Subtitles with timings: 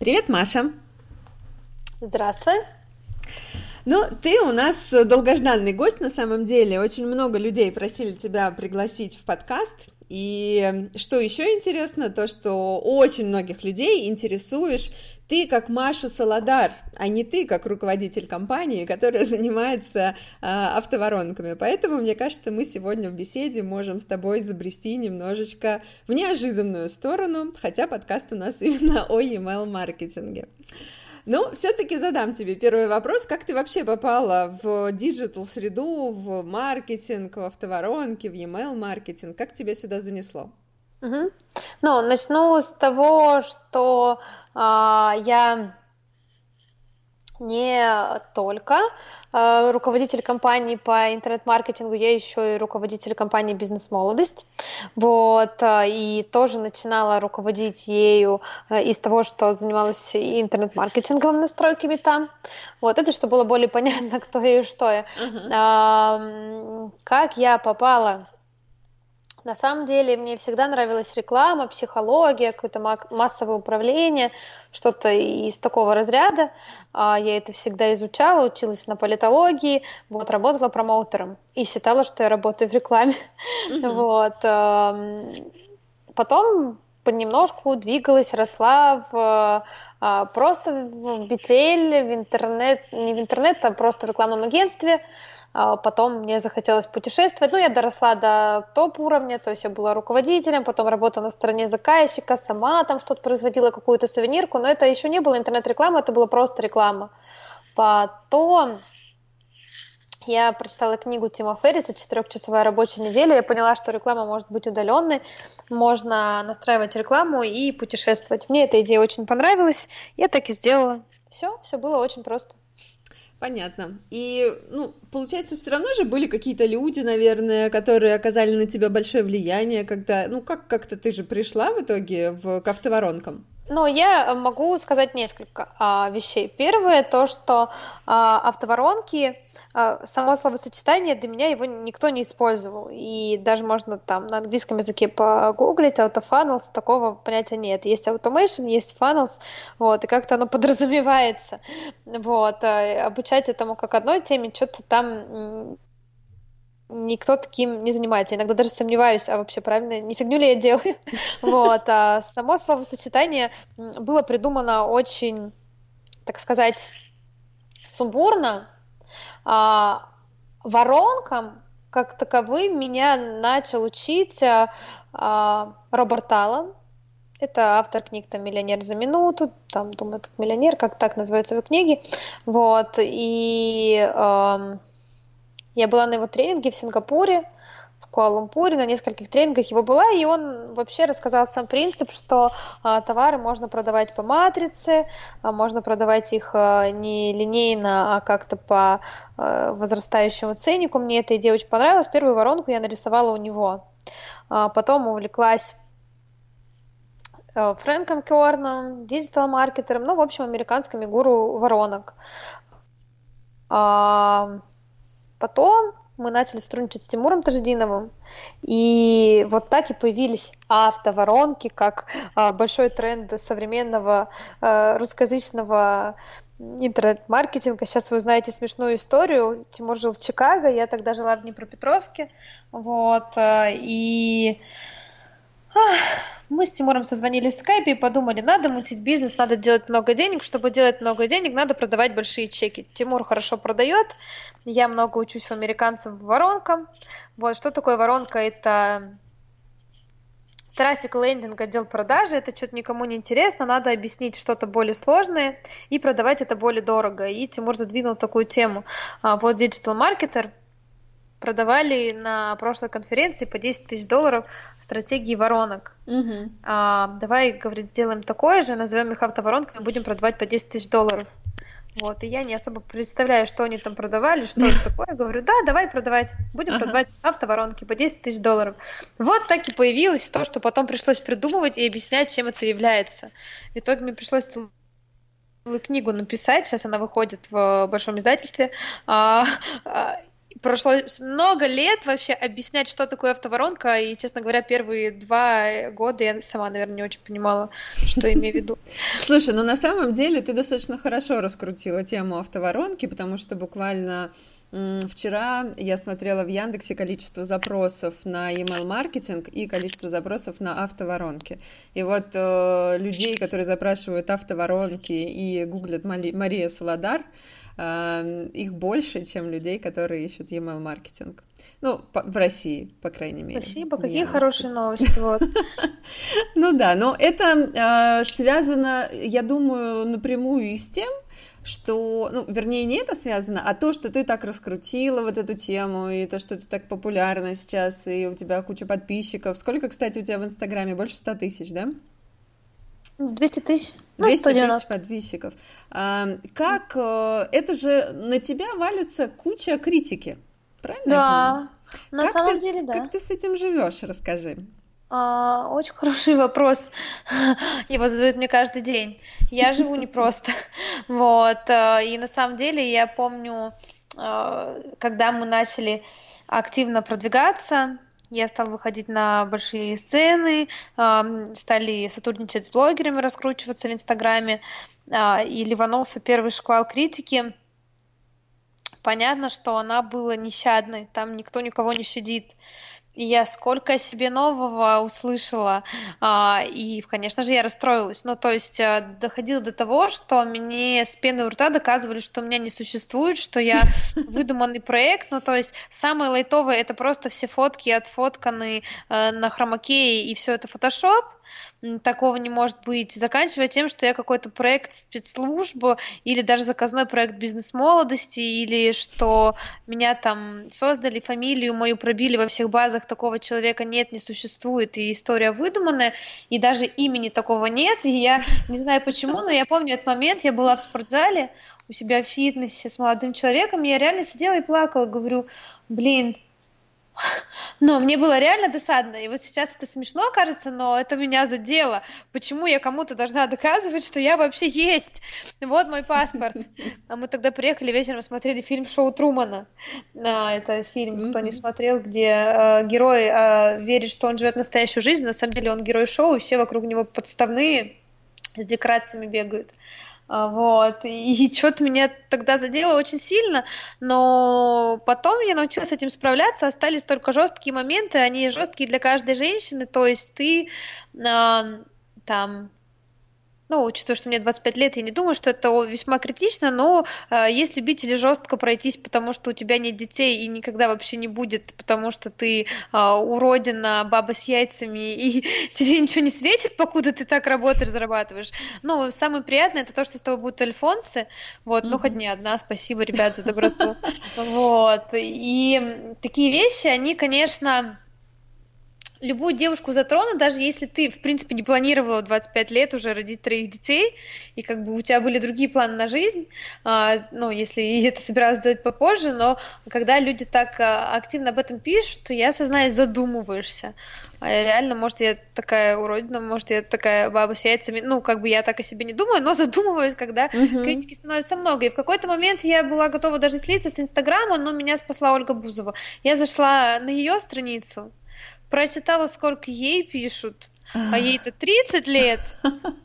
[0.00, 0.72] Привет, Маша.
[2.00, 2.54] Здравствуй.
[3.84, 6.80] Ну, ты у нас долгожданный гость на самом деле.
[6.80, 9.76] Очень много людей просили тебя пригласить в подкаст.
[10.10, 14.90] И что еще интересно, то, что очень многих людей интересуешь
[15.28, 21.54] ты как Маша Солодар, а не ты как руководитель компании, которая занимается э, автоворонками.
[21.54, 27.52] Поэтому, мне кажется, мы сегодня в беседе можем с тобой забрести немножечко в неожиданную сторону,
[27.62, 30.48] хотя подкаст у нас именно о email-маркетинге.
[31.32, 33.24] Ну, все-таки задам тебе первый вопрос.
[33.24, 39.38] Как ты вообще попала в digital среду, в маркетинг, в автоворонки, в e-mail маркетинг?
[39.38, 40.50] Как тебя сюда занесло?
[41.02, 41.30] Угу.
[41.82, 44.18] Ну, начну с того, что
[44.54, 45.78] а, я
[47.40, 48.80] не только
[49.32, 54.46] э, руководитель компании по интернет-маркетингу, я еще и руководитель компании «Бизнес-молодость».
[54.94, 62.28] Вот, э, и тоже начинала руководить ею э, из того, что занималась интернет-маркетингом, настройками там.
[62.80, 65.06] Вот, это что было более понятно, кто я и что я.
[65.18, 66.88] Uh-huh.
[66.88, 68.26] Э, как я попала
[69.44, 74.32] на самом деле мне всегда нравилась реклама, психология, какое-то массовое управление,
[74.72, 76.50] что-то из такого разряда.
[76.92, 82.28] А, я это всегда изучала, училась на политологии, вот, работала промоутером и считала, что я
[82.28, 83.14] работаю в рекламе.
[83.82, 84.34] Вот.
[86.14, 89.64] Потом понемножку двигалась, росла в
[90.00, 95.04] а, просто в BTL, в интернет, не в интернет, а просто в рекламном агентстве.
[95.52, 97.52] А потом мне захотелось путешествовать.
[97.52, 102.36] Ну, я доросла до топ-уровня, то есть я была руководителем, потом работала на стороне заказчика,
[102.36, 106.62] сама там что-то производила, какую-то сувенирку, но это еще не было интернет-реклама, это была просто
[106.62, 107.10] реклама.
[107.74, 108.78] Потом
[110.26, 113.34] я прочитала книгу Тима Ферриса «Четырехчасовая рабочая неделя».
[113.34, 115.20] Я поняла, что реклама может быть удаленной,
[115.68, 118.48] можно настраивать рекламу и путешествовать.
[118.48, 121.02] Мне эта идея очень понравилась, я так и сделала.
[121.28, 122.54] Все, все было очень просто.
[123.40, 123.98] Понятно.
[124.10, 129.24] И, ну, получается, все равно же были какие-то люди, наверное, которые оказали на тебя большое
[129.24, 133.46] влияние, когда, ну, как как-то ты же пришла в итоге в, к автоворонкам?
[133.72, 136.48] Ну, я могу сказать несколько а, вещей.
[136.48, 137.70] Первое, то, что
[138.04, 139.38] а, автоворонки,
[139.74, 142.88] а, само словосочетание, для меня его никто не использовал.
[142.90, 147.84] И даже можно там на английском языке погуглить, autofunnels, такого понятия нет.
[147.84, 149.38] Есть automation, есть funnels,
[149.78, 151.60] вот, и как-то оно подразумевается.
[152.06, 155.78] Вот, а, обучать этому как одной теме, что-то там
[156.90, 158.34] никто таким не занимается.
[158.34, 160.96] Иногда даже сомневаюсь, а вообще правильно, не фигню ли я делаю.
[161.42, 161.88] Вот.
[161.88, 165.52] А само словосочетание было придумано очень,
[166.24, 166.76] так сказать,
[167.80, 168.68] сумбурно.
[169.44, 170.08] А
[170.62, 174.72] воронкам, как таковым, меня начал учить а,
[175.12, 176.72] а, Роберт Аллен.
[177.40, 181.62] Это автор книг там «Миллионер за минуту», там, думаю, как «Миллионер», как так называются его
[181.62, 182.02] книги.
[182.44, 182.96] Вот.
[182.98, 183.98] И...
[184.14, 184.78] А,
[185.80, 187.48] я была на его тренинге в Сингапуре,
[188.00, 192.50] в Куала-Лумпуре, на нескольких тренингах его была, и он вообще рассказал сам принцип, что
[192.82, 195.06] а, товары можно продавать по матрице,
[195.40, 199.00] а, можно продавать их а, не линейно, а как-то по
[199.36, 200.98] а, возрастающему ценнику.
[200.98, 202.08] Мне эта идея очень понравилась.
[202.08, 203.86] Первую воронку я нарисовала у него.
[204.50, 205.76] А, потом увлеклась
[207.54, 212.14] а, Фрэнком Кёрном, диджитал-маркетером, ну, в общем, американскими гуру воронок.
[215.40, 218.10] Потом мы начали сотрудничать с Тимуром Таждиновым,
[218.60, 224.28] и вот так и появились автоворонки, как а, большой тренд современного
[224.60, 226.14] а, русскоязычного
[226.58, 227.86] интернет-маркетинга.
[227.86, 229.64] Сейчас вы узнаете смешную историю.
[229.70, 232.30] Тимур жил в Чикаго, я тогда жила в Днепропетровске,
[232.70, 234.60] вот, а, и
[236.50, 240.42] мы с Тимуром созвонились в скайпе и подумали, надо мутить бизнес, надо делать много денег.
[240.42, 242.82] Чтобы делать много денег, надо продавать большие чеки.
[242.82, 244.08] Тимур хорошо продает,
[244.64, 246.88] я много учусь у американцев воронкам.
[247.36, 248.40] Вот, что такое воронка?
[248.40, 249.16] Это
[250.74, 255.58] трафик, лендинг, отдел продажи, это что-то никому не интересно, надо объяснить что-то более сложное
[255.88, 257.26] и продавать это более дорого.
[257.26, 258.84] И Тимур задвинул такую тему.
[259.22, 260.50] А, вот Digital Marketer
[261.40, 264.44] продавали на прошлой конференции по 10 тысяч долларов
[264.78, 265.96] стратегии воронок.
[266.06, 266.52] Угу.
[266.62, 271.28] А, давай, говорит, сделаем такое же, назовем их автоворонками, будем продавать по 10 тысяч долларов.
[271.96, 275.16] Вот, и я не особо представляю, что они там продавали, что это такое.
[275.16, 276.34] Говорю, да, давай продавать.
[276.52, 276.84] Будем ага.
[276.84, 278.76] продавать автоворонки по 10 тысяч долларов.
[279.18, 283.30] Вот так и появилось то, что потом пришлось придумывать и объяснять, чем это является.
[283.74, 284.46] В итоге мне пришлось
[285.78, 288.70] книгу написать, сейчас она выходит в большом издательстве,
[289.06, 289.44] а,
[289.84, 290.20] а,
[290.62, 296.40] прошло много лет вообще объяснять, что такое автоворонка, и, честно говоря, первые два года я
[296.42, 297.70] сама, наверное, не очень понимала,
[298.06, 298.78] что имею в виду.
[299.20, 304.30] Слушай, ну на самом деле ты достаточно хорошо раскрутила тему автоворонки, потому что буквально
[304.72, 311.58] Вчера я смотрела в Яндексе количество запросов на email маркетинг и количество запросов на автоворонки.
[311.94, 317.24] И вот э, людей, которые запрашивают автоворонки и гуглят Мария Солодар,
[318.52, 321.42] их больше, чем людей, которые ищут email маркетинг.
[321.80, 323.62] Ну, по, в России, по крайней мере.
[323.62, 325.42] Спасибо, какие хорошие новости, вот.
[326.54, 331.10] Ну да, но это э, связано, я думаю, напрямую и с тем,
[331.62, 336.08] что, ну, вернее, не это связано, а то, что ты так раскрутила вот эту тему,
[336.08, 339.56] и то, что ты так популярна сейчас, и у тебя куча подписчиков.
[339.56, 340.94] Сколько, кстати, у тебя в Инстаграме?
[340.94, 341.90] Больше 100 тысяч, да?
[343.20, 343.92] 200 тысяч.
[344.16, 345.54] Ну, 200 тысяч подписчиков.
[345.90, 350.38] А, как, э, это же на тебя валится куча критики,
[350.80, 351.06] правильно?
[351.06, 351.68] Да,
[352.10, 352.94] на как самом ты, деле, да.
[352.94, 354.58] Как ты с этим живешь, расскажи.
[355.10, 356.92] А, очень хороший вопрос.
[357.88, 359.20] Его задают мне каждый день.
[359.50, 360.52] Я живу непросто.
[361.08, 361.68] Вот.
[361.68, 363.74] Э, и на самом деле я помню,
[364.16, 366.02] э, когда мы начали
[366.46, 367.98] активно продвигаться,
[368.30, 374.60] я стала выходить на большие сцены, стали сотрудничать с блогерами, раскручиваться в Инстаграме,
[375.06, 377.52] и ливанулся первый шквал критики.
[379.02, 382.52] Понятно, что она была нещадной, там никто никого не щадит.
[383.14, 385.82] И я сколько себе нового услышала,
[386.20, 388.24] а, и, конечно же, я расстроилась.
[388.24, 392.40] Ну, то есть а, доходило до того, что мне с пены у рта доказывали, что
[392.40, 393.82] меня не существует, что я
[394.14, 395.32] выдуманный проект.
[395.32, 400.52] Ну, то есть самое лайтовое— это просто все фотки отфотканы а, на хромакее, и все
[400.52, 401.24] это фотошоп
[402.02, 407.36] такого не может быть, заканчивая тем, что я какой-то проект спецслужбы или даже заказной проект
[407.36, 409.56] бизнес-молодости, или что
[409.86, 415.12] меня там создали, фамилию мою пробили во всех базах, такого человека нет, не существует, и
[415.12, 416.14] история выдуманная,
[416.50, 420.44] и даже имени такого нет, и я не знаю почему, но я помню этот момент,
[420.44, 421.50] я была в спортзале
[421.88, 425.46] у себя в фитнесе с молодым человеком, я реально сидела и плакала, говорю,
[425.88, 426.36] блин,
[427.80, 432.02] но мне было реально досадно, и вот сейчас это смешно кажется, но это меня задело.
[432.32, 435.22] Почему я кому-то должна доказывать, что я вообще есть?
[435.60, 436.56] Вот мой паспорт.
[437.08, 439.66] А мы тогда приехали вечером, смотрели фильм «Шоу Трумана».
[440.14, 445.02] А, это фильм, кто не смотрел, где э, герой э, верит, что он живет настоящую
[445.02, 447.96] жизнь, на самом деле он герой шоу, и все вокруг него подставные,
[448.56, 449.72] с декорациями бегают.
[450.32, 453.64] А, вот, и что-то меня тогда задело очень сильно,
[453.98, 459.34] но потом я научилась с этим справляться, остались только жесткие моменты, они жесткие для каждой
[459.34, 460.68] женщины, то есть ты
[461.12, 462.70] там
[463.70, 467.46] ну, учитывая, что мне 25 лет, я не думаю, что это весьма критично, но э,
[467.50, 471.72] есть любители жестко пройтись, потому что у тебя нет детей и никогда вообще не будет,
[471.74, 475.42] потому что ты э, уродина, баба с яйцами, и
[475.74, 478.50] тебе ничего не светит, покуда ты так работаешь, зарабатываешь.
[478.82, 481.28] Ну, самое приятное это то, что с тобой будут альфонсы,
[481.64, 483.94] вот, ну, хоть не одна, спасибо, ребят, за доброту,
[484.36, 488.00] вот, и такие вещи, они, конечно,
[489.20, 493.70] любую девушку затронут, даже если ты, в принципе, не планировала 25 лет уже родить троих
[493.70, 494.14] детей,
[494.56, 496.48] и как бы у тебя были другие планы на жизнь,
[496.84, 499.58] а, ну, если это собиралась сделать попозже, но
[499.88, 503.94] когда люди так а, активно об этом пишут, то я, сознаюсь, задумываешься.
[504.40, 508.00] А реально, может, я такая уродина, может, я такая баба с яйцами.
[508.00, 510.82] Ну, как бы я так о себе не думаю, но задумываюсь, когда uh-huh.
[510.82, 511.86] критики становится много.
[511.86, 515.52] И в какой-то момент я была готова даже слиться с Инстаграма, но меня спасла Ольга
[515.52, 515.92] Бузова.
[516.22, 518.12] Я зашла на ее страницу,
[518.70, 522.40] прочитала, сколько ей пишут, а ей-то 30 лет,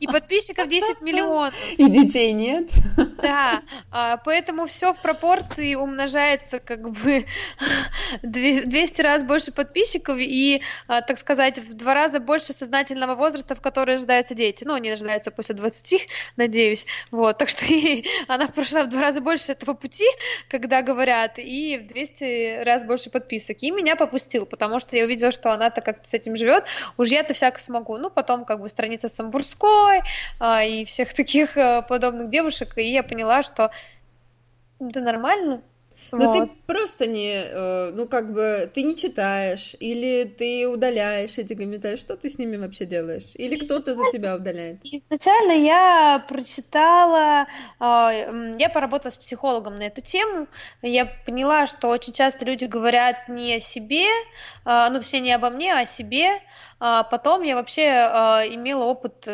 [0.00, 1.54] и подписчиков 10 миллионов.
[1.76, 2.68] И детей нет.
[3.22, 7.26] Да, а, поэтому все в пропорции умножается как бы
[8.22, 13.60] 200 раз больше подписчиков и, а, так сказать, в два раза больше сознательного возраста, в
[13.60, 14.64] который рождаются дети.
[14.64, 16.86] Ну, они рождаются после 20, надеюсь.
[17.10, 20.06] Вот, так что ей, она прошла в два раза больше этого пути,
[20.48, 23.58] когда говорят, и в 200 раз больше подписок.
[23.62, 26.64] И меня попустил, потому что я увидела, что она-то как-то с этим живет.
[26.96, 27.98] Уж я-то всяко смогу.
[27.98, 30.02] Ну, потом как бы страница Самбурской
[30.38, 33.70] а, и всех таких а, подобных девушек, и я поняла, что
[34.80, 35.62] это нормально,
[36.12, 36.54] но вот.
[36.54, 41.96] ты просто не, э, ну как бы, ты не читаешь, или ты удаляешь эти комментарии,
[41.96, 43.32] что ты с ними вообще делаешь?
[43.34, 44.80] Или кто-то за тебя удаляет?
[44.84, 47.46] Изначально я прочитала,
[47.80, 50.46] э, я поработала с психологом на эту тему,
[50.82, 55.50] я поняла, что очень часто люди говорят не о себе, э, ну точнее не обо
[55.50, 56.28] мне, а о себе,
[56.78, 57.86] а потом я вообще
[58.52, 59.28] имела опыт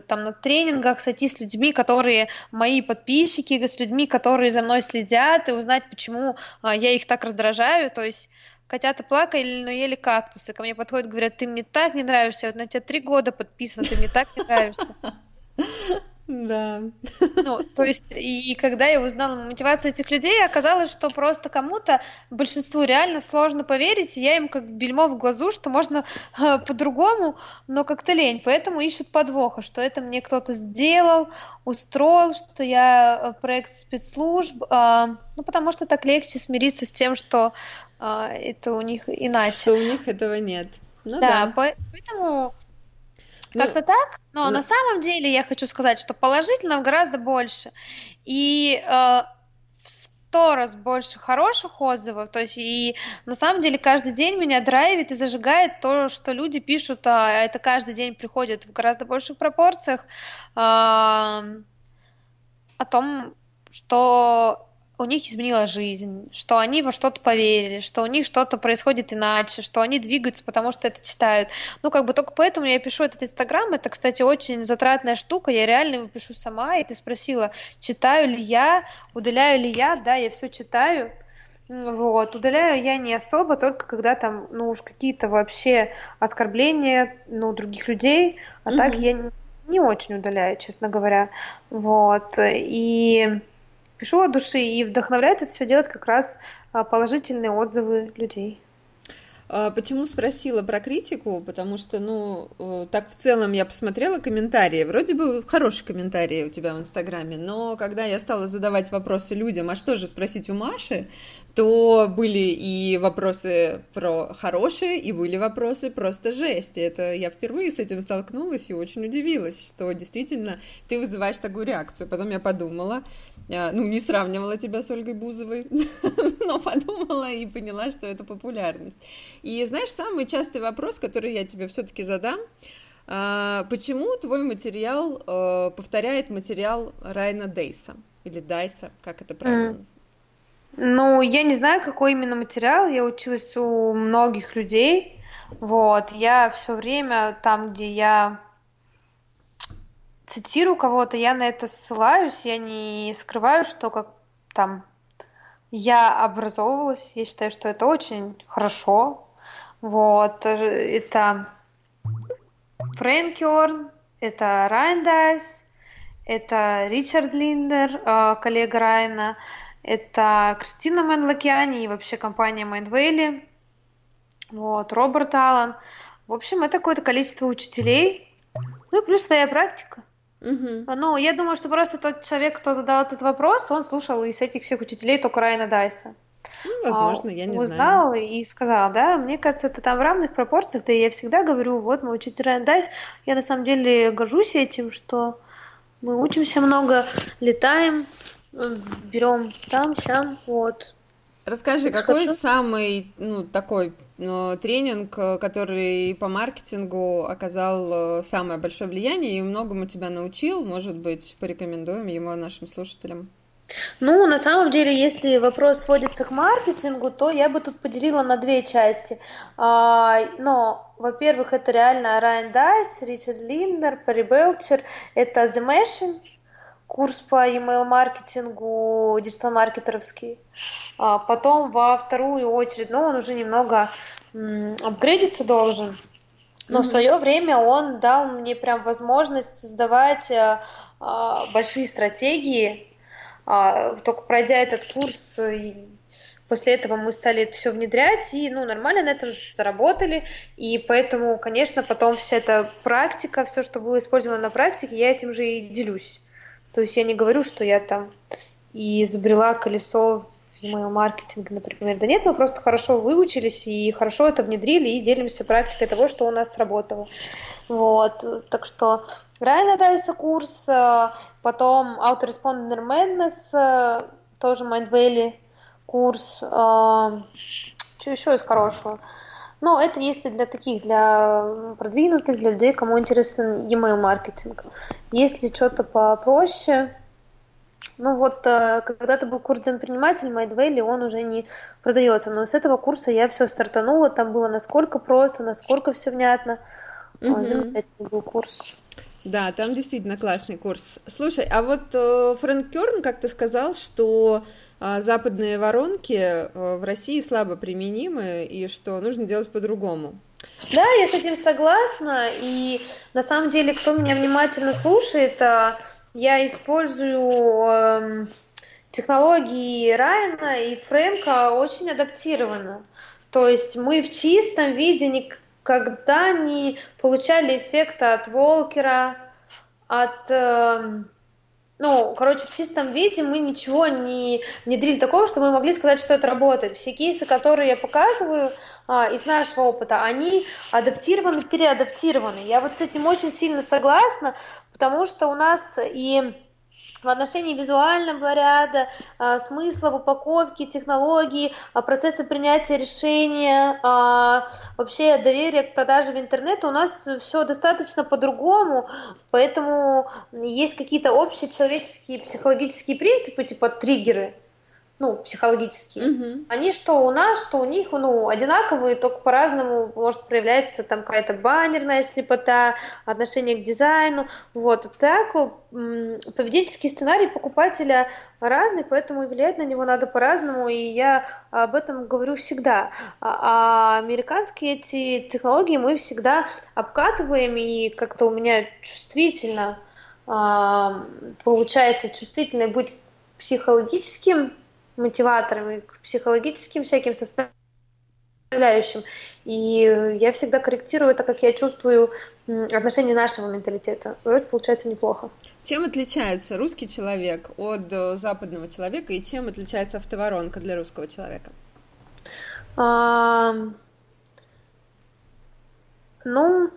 [0.00, 5.48] там на тренингах сойти с людьми, которые мои подписчики, с людьми, которые за мной следят,
[5.48, 7.90] и узнать, почему а, я их так раздражаю.
[7.90, 8.30] То есть
[8.66, 10.52] котята плакали, но ели кактусы.
[10.52, 13.86] Ко мне подходят, говорят, ты мне так не нравишься, вот на тебя три года подписано,
[13.86, 14.94] ты мне так не нравишься.
[16.26, 16.80] Да.
[17.36, 22.00] Ну, то есть, и когда я узнала мотивацию этих людей, оказалось, что просто кому-то,
[22.30, 26.04] большинству реально сложно поверить, и я им как бельмо в глазу, что можно
[26.38, 31.28] э, по-другому, но как-то лень, поэтому ищут подвоха, что это мне кто-то сделал,
[31.66, 37.16] устроил, что я э, проект спецслужб, э, ну, потому что так легче смириться с тем,
[37.16, 37.52] что
[38.00, 39.56] э, это у них иначе.
[39.56, 40.68] Что у них этого нет.
[41.04, 41.84] Ну, да, да, поэтому
[42.16, 42.54] ну,
[43.62, 44.50] Как-то так, но ну...
[44.50, 47.70] на самом деле я хочу сказать, что положительного гораздо больше.
[48.24, 52.30] И э, в сто раз больше хороших отзывов.
[52.30, 52.96] То есть, и
[53.26, 57.58] на самом деле каждый день меня драйвит и зажигает то, что люди пишут, а это
[57.58, 60.06] каждый день приходит в гораздо больших пропорциях.
[60.56, 61.62] Э,
[62.76, 63.34] о том,
[63.70, 69.12] что у них изменила жизнь, что они во что-то поверили, что у них что-то происходит
[69.12, 71.48] иначе, что они двигаются, потому что это читают.
[71.82, 73.72] Ну, как бы только поэтому я пишу этот Инстаграм.
[73.72, 75.50] Это, кстати, очень затратная штука.
[75.50, 76.78] Я реально его пишу сама.
[76.78, 78.84] И ты спросила, читаю ли я,
[79.14, 79.96] удаляю ли я.
[79.96, 81.10] Да, я все читаю.
[81.68, 87.88] Вот, удаляю я не особо, только когда там, ну уж какие-то вообще оскорбления, ну, других
[87.88, 88.76] людей, а mm-hmm.
[88.76, 89.30] так я
[89.66, 91.30] не очень удаляю, честно говоря.
[91.70, 93.40] Вот, и
[93.98, 96.38] пишу от души, и вдохновляет это все делать как раз
[96.72, 98.60] а, положительные отзывы людей.
[99.46, 101.42] А почему спросила про критику?
[101.44, 104.84] Потому что, ну, э, так в целом я посмотрела комментарии.
[104.84, 109.68] Вроде бы хорошие комментарии у тебя в Инстаграме, но когда я стала задавать вопросы людям,
[109.68, 111.08] а что же спросить у Маши,
[111.54, 116.76] то были и вопросы про хорошие, и были вопросы просто жесть.
[116.76, 121.66] И это я впервые с этим столкнулась и очень удивилась, что действительно ты вызываешь такую
[121.66, 122.08] реакцию.
[122.08, 123.04] Потом я подумала,
[123.48, 125.66] а, ну, не сравнивала тебя с Ольгой Бузовой,
[126.40, 128.98] но подумала и поняла, что это популярность.
[129.42, 132.40] И знаешь, самый частый вопрос, который я тебе все-таки задам,
[133.06, 140.03] а, почему твой материал а, повторяет материал Райна Дейса или Дайса, как это правильно называется?
[140.76, 142.88] Ну, я не знаю, какой именно материал.
[142.88, 145.20] Я училась у многих людей.
[145.60, 148.40] Вот, я все время там, где я
[150.26, 154.08] цитирую кого-то, я на это ссылаюсь, я не скрываю, что как
[154.52, 154.84] там
[155.70, 159.28] я образовывалась, я считаю, что это очень хорошо.
[159.80, 161.48] Вот, это
[162.96, 165.64] Фрэнк Керн, это Райан Дайс,
[166.24, 169.36] это Ричард Линдер, э, коллега Райана,
[169.84, 173.46] это Кристина Манлакиани и вообще компания Mindvalley,
[174.50, 175.76] вот, Роберт Аллен.
[176.26, 178.28] В общем, это какое-то количество учителей,
[178.90, 180.02] ну и плюс своя практика.
[180.40, 180.84] Угу.
[180.86, 184.62] Ну, я думаю, что просто тот человек, кто задал этот вопрос, он слушал из этих
[184.62, 186.14] всех учителей только Райана Дайса.
[186.64, 188.26] Ну, возможно, я не узнал знаю.
[188.26, 191.78] и сказал, да, мне кажется, это там в равных пропорциях, да и я всегда говорю,
[191.78, 192.88] вот мой учитель Райан Дайс,
[193.26, 195.40] я на самом деле горжусь этим, что
[196.02, 197.06] мы учимся много,
[197.40, 198.06] летаем,
[199.12, 200.94] берем там, сям, вот.
[201.44, 208.88] Расскажи, какой самый, ну, такой ну, тренинг, э, который по маркетингу оказал э, самое большое
[208.88, 213.28] влияние и многому тебя научил, может быть, порекомендуем его нашим слушателям?
[214.00, 218.36] Ну, на самом деле, если вопрос сводится к маркетингу, то я бы тут поделила на
[218.36, 219.18] две части.
[219.56, 224.80] А, но, во-первых, это реально Райан Дайс, Ричард Линдер, Перри Белчер,
[225.14, 226.14] это The Machine,
[226.86, 230.38] курс по email-маркетингу Digital Marketer овский.
[230.98, 233.88] А потом во вторую очередь, ну, он уже немного
[234.32, 235.96] апгрейдиться должен.
[236.68, 236.82] Но mm-hmm.
[236.82, 240.62] в свое время он дал мне прям возможность создавать а,
[240.98, 242.86] а, большие стратегии.
[243.46, 245.38] А, только пройдя этот курс,
[246.48, 250.24] после этого мы стали это все внедрять и ну, нормально на этом заработали.
[250.56, 255.34] И поэтому, конечно, потом вся эта практика, все, что было использовано на практике, я этим
[255.34, 256.20] же и делюсь.
[256.74, 258.10] То есть я не говорю, что я там
[258.72, 260.26] и изобрела колесо
[260.60, 261.98] email маркетинга, например.
[261.98, 266.26] Да нет, мы просто хорошо выучились и хорошо это внедрили и делимся практикой того, что
[266.26, 267.06] у нас сработало.
[267.68, 269.04] Вот, так что
[269.40, 271.10] Райана Дайса курс, э,
[271.42, 274.04] потом Autoresponder Madness, э,
[274.38, 275.34] тоже Mindvalley
[275.86, 276.46] курс, э,
[277.34, 278.98] что еще из хорошего?
[279.60, 284.64] Но это если для таких, для продвинутых, для людей, кому интересен e-mail маркетинг.
[285.10, 286.94] Если что-то попроще,
[287.96, 291.46] ну вот, э, когда-то был курс «Предприниматель» Майдвейли, он уже не
[291.82, 292.30] продается.
[292.30, 296.58] Но с этого курса я все стартанула, там было насколько просто, насколько все внятно.
[297.20, 297.44] Угу.
[297.44, 298.74] Замечательный был курс.
[299.24, 300.98] Да, там действительно классный курс.
[301.06, 304.44] Слушай, а вот э, Фрэнк Керн как-то сказал, что
[304.80, 310.18] э, западные воронки э, в России слабо применимы и что нужно делать по-другому.
[310.74, 312.82] Да, я с этим согласна, и
[313.14, 315.76] на самом деле, кто меня внимательно слушает, э,
[316.12, 317.30] я использую
[317.66, 318.26] э,
[318.90, 322.84] технологии Райана и Фрэнка очень адаптированно.
[323.30, 325.08] То есть мы в чистом виде
[325.64, 329.16] никогда не получали эффекта от Волкера,
[329.88, 330.30] от...
[330.30, 331.02] Э,
[331.78, 336.14] ну, короче, в чистом виде мы ничего не внедрили такого, что мы могли сказать, что
[336.14, 336.76] это работает.
[336.76, 338.52] Все кейсы, которые я показываю
[338.86, 342.38] а, из нашего опыта, они адаптированы, переадаптированы.
[342.44, 344.36] Я вот с этим очень сильно согласна,
[344.72, 346.34] потому что у нас и
[347.04, 355.18] в отношении визуального ряда, а, смысла в упаковке, технологии, а, процесса принятия решения, а, вообще
[355.18, 356.64] доверия к продаже в интернет.
[356.64, 358.88] У нас все достаточно по-другому,
[359.30, 364.34] поэтому есть какие-то общие человеческие психологические принципы, типа триггеры,
[365.04, 366.44] ну, психологические, угу.
[366.48, 371.34] они что у нас, что у них, ну, одинаковые, только по-разному может проявляться там какая-то
[371.34, 375.32] баннерная слепота, отношение к дизайну, вот, так
[375.70, 378.08] поведенческий сценарий покупателя
[378.40, 382.90] разный, поэтому влиять на него надо по-разному, и я об этом говорю всегда.
[383.20, 389.78] А, а американские эти технологии мы всегда обкатываем, и как-то у меня чувствительно
[390.26, 391.04] а,
[391.42, 392.94] получается чувствительно быть
[393.38, 394.52] психологическим
[394.96, 399.02] мотиваторами, к психологическим всяким составляющим.
[399.44, 402.10] И я всегда корректирую это, как я чувствую
[402.46, 404.16] отношение нашего менталитета.
[404.24, 405.30] Вроде получается неплохо.
[405.62, 411.52] Чем отличается русский человек от э, западного человека и чем отличается автоворонка для русского человека?
[412.76, 413.54] А,
[416.24, 416.70] ну,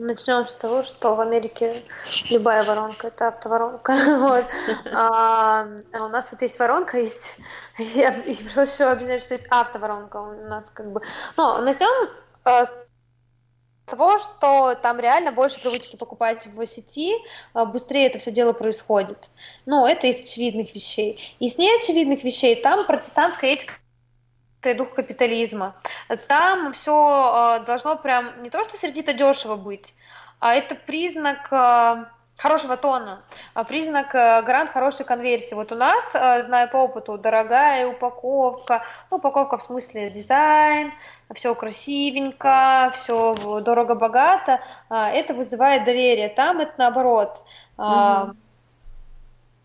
[0.00, 1.82] Начнем с того, что в Америке
[2.30, 3.92] любая воронка это автоворонка.
[4.18, 4.44] Вот.
[4.92, 7.38] А, а у нас вот есть воронка, есть.
[7.78, 10.18] Я, я пришлось еще объяснять, что есть автоворонка.
[10.18, 11.02] У нас как бы.
[11.36, 12.10] Но начнем
[12.44, 12.72] а, с
[13.86, 17.14] того, что там реально больше привычки покупать в сети,
[17.52, 19.18] а, быстрее это все дело происходит.
[19.66, 21.36] Ну, это из очевидных вещей.
[21.40, 23.74] Из неочевидных вещей там протестантская этика
[24.66, 25.76] и дух капитализма.
[26.26, 29.94] Там все э, должно прям не то, что сердито дешево быть,
[30.40, 32.04] а это признак э,
[32.36, 33.22] хорошего тона,
[33.54, 35.54] а признак э, гарант хорошей конверсии.
[35.54, 40.92] Вот у нас, знаю по опыту, дорогая упаковка, ну, упаковка в смысле дизайн,
[41.34, 46.30] все красивенько, все дорого-богато, это вызывает доверие.
[46.30, 47.42] Там это наоборот.
[47.76, 48.34] Угу.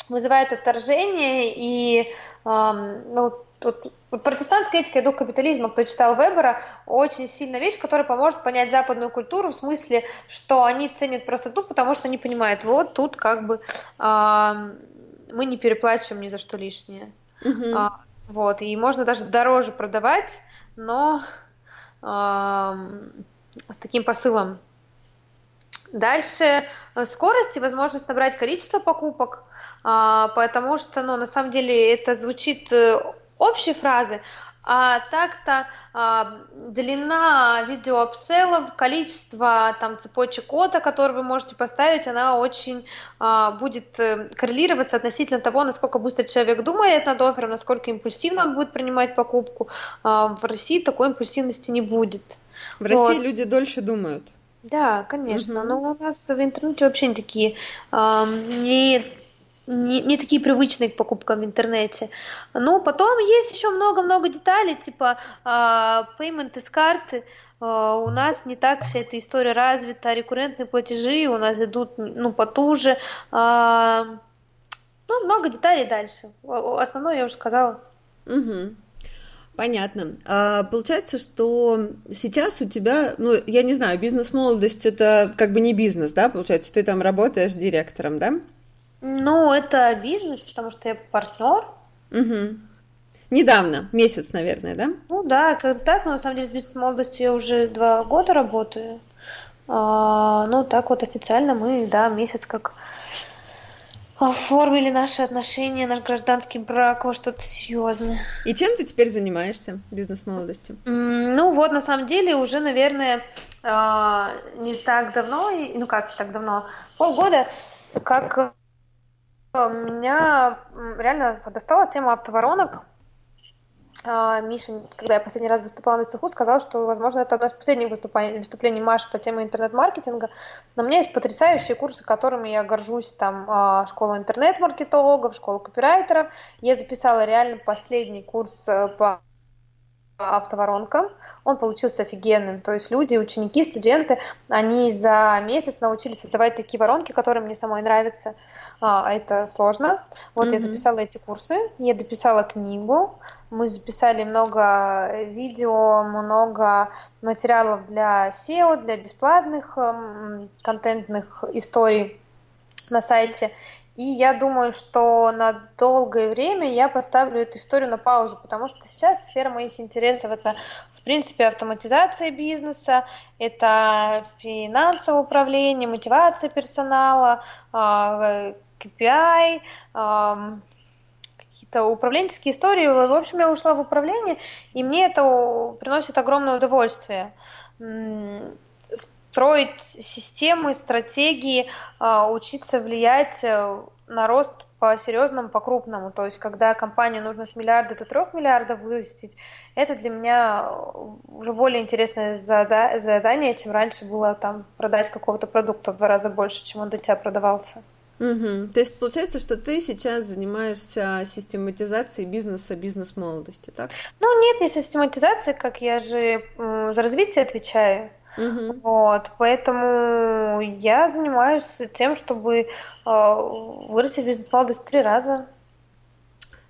[0.10, 3.32] Вызывает отторжение и ну,
[3.64, 8.72] вот, протестантская этика и дух капитализма, кто читал Вебера, очень сильная вещь, которая поможет понять
[8.72, 13.48] западную культуру в смысле, что они ценят простоту, потому что они понимают, вот тут как
[13.48, 13.60] бы
[13.98, 14.70] а,
[15.32, 17.12] мы не переплачиваем ни за что лишнее.
[17.42, 17.74] Uh-huh.
[17.76, 20.40] А, вот, и можно даже дороже продавать,
[20.76, 21.22] но
[22.02, 22.78] а,
[23.70, 24.60] с таким посылом.
[25.92, 26.64] Дальше
[26.96, 29.44] э, скорость и возможность набрать количество покупок,
[29.84, 32.70] а, потому что, ну, на самом деле это звучит
[33.38, 34.22] общие фразы,
[34.66, 36.38] а так-то а,
[36.70, 42.86] длина видеоапселлов, количество там цепочек кода, которые вы можете поставить, она очень
[43.20, 48.56] а, будет э, коррелироваться относительно того, насколько быстро человек думает над оффером, насколько импульсивно он
[48.56, 49.68] будет принимать покупку.
[50.04, 52.24] А, в России такой импульсивности не будет.
[52.80, 53.24] В России вот.
[53.24, 54.24] люди дольше думают.
[54.64, 55.68] Да, конечно, угу.
[55.68, 57.56] но у нас в интернете вообще не такие,
[57.92, 58.26] э,
[58.62, 59.04] не
[59.68, 62.10] не, не такие привычные к покупкам в интернете.
[62.54, 67.24] Ну, потом есть еще много-много деталей, типа э, payment из карты.
[67.62, 72.34] Э, у нас не так вся эта история развита, рекуррентные платежи у нас идут, ну,
[72.34, 72.98] потуже.
[73.32, 74.04] Э,
[75.08, 76.34] ну, много деталей дальше.
[76.48, 77.82] Основное я уже сказала.
[78.26, 78.76] Угу.
[79.56, 80.16] Понятно.
[80.26, 85.74] А, получается, что сейчас у тебя, ну, я не знаю, бизнес-молодость это как бы не
[85.74, 88.34] бизнес, да, получается, ты там работаешь директором, да?
[89.06, 91.66] Ну, это бизнес, потому что я партнер.
[92.10, 92.58] Угу.
[93.32, 94.90] Недавно, месяц, наверное, да?
[95.10, 99.02] Ну да, как так, но на самом деле с бизнес-молодостью я уже два года работаю.
[99.68, 102.76] А, ну, так вот официально мы, да, месяц как
[104.20, 108.20] оформили наши отношения, наш гражданский брак во что-то серьезное.
[108.46, 110.78] И чем ты теперь занимаешься бизнес-молодостью?
[110.86, 113.22] Ну вот, на самом деле, уже, наверное,
[113.64, 117.48] а, не так давно, ну как не так давно, полгода,
[118.04, 118.54] как
[119.56, 120.58] меня
[120.98, 122.82] реально достала тема автоворонок.
[124.04, 127.54] а, Миша, когда я последний раз выступала на цеху, сказал, что, возможно, это одно из
[127.54, 130.30] последних выступлений, выступлений Маши по теме интернет-маркетинга.
[130.76, 133.14] Но у меня есть потрясающие курсы, которыми я горжусь.
[133.14, 136.32] Там а, школа интернет-маркетологов, школа копирайтеров.
[136.62, 139.22] Я записала реально последний курс э, по
[140.18, 141.10] автоворонкам.
[141.44, 142.62] Он получился офигенным.
[142.62, 144.18] То есть люди, ученики, студенты,
[144.50, 148.34] они за месяц научились создавать такие воронки, которые мне самой нравятся
[148.86, 150.04] а, это сложно.
[150.36, 150.52] Вот mm-hmm.
[150.52, 153.18] я записала эти курсы, я дописала книгу,
[153.50, 156.90] мы записали много видео, много
[157.22, 162.20] материалов для SEO, для бесплатных эм, контентных историй
[162.90, 163.52] на сайте.
[163.96, 168.86] И я думаю, что на долгое время я поставлю эту историю на паузу, потому что
[168.86, 170.56] сейчас сфера моих интересов это,
[171.00, 173.06] в принципе, автоматизация бизнеса,
[173.40, 177.46] это финансовое управление, мотивация персонала,
[178.84, 179.62] KPI,
[181.38, 182.88] какие-то управленческие истории.
[182.88, 184.38] В общем, я ушла в управление,
[184.74, 187.34] и мне это приносит огромное удовольствие.
[188.94, 191.68] Строить системы, стратегии,
[191.98, 196.12] а, учиться влиять э, на рост по-серьезному, по-крупному.
[196.12, 199.36] То есть, когда компанию нужно с миллиарда до трех миллиардов вырастить,
[199.76, 200.70] это для меня
[201.28, 206.64] уже более интересное задание, чем раньше было там продать какого-то продукта в два раза больше,
[206.66, 207.82] чем он до тебя продавался.
[208.24, 208.68] Угу.
[208.74, 213.92] То есть получается, что ты сейчас занимаешься систематизацией бизнеса, бизнес-молодости, так?
[214.22, 218.10] Ну нет, не систематизацией, как я же за развитие отвечаю.
[218.38, 218.80] Угу.
[218.82, 222.66] Вот, поэтому я занимаюсь тем, чтобы э,
[223.06, 225.46] вырастить бизнес-молодость три раза.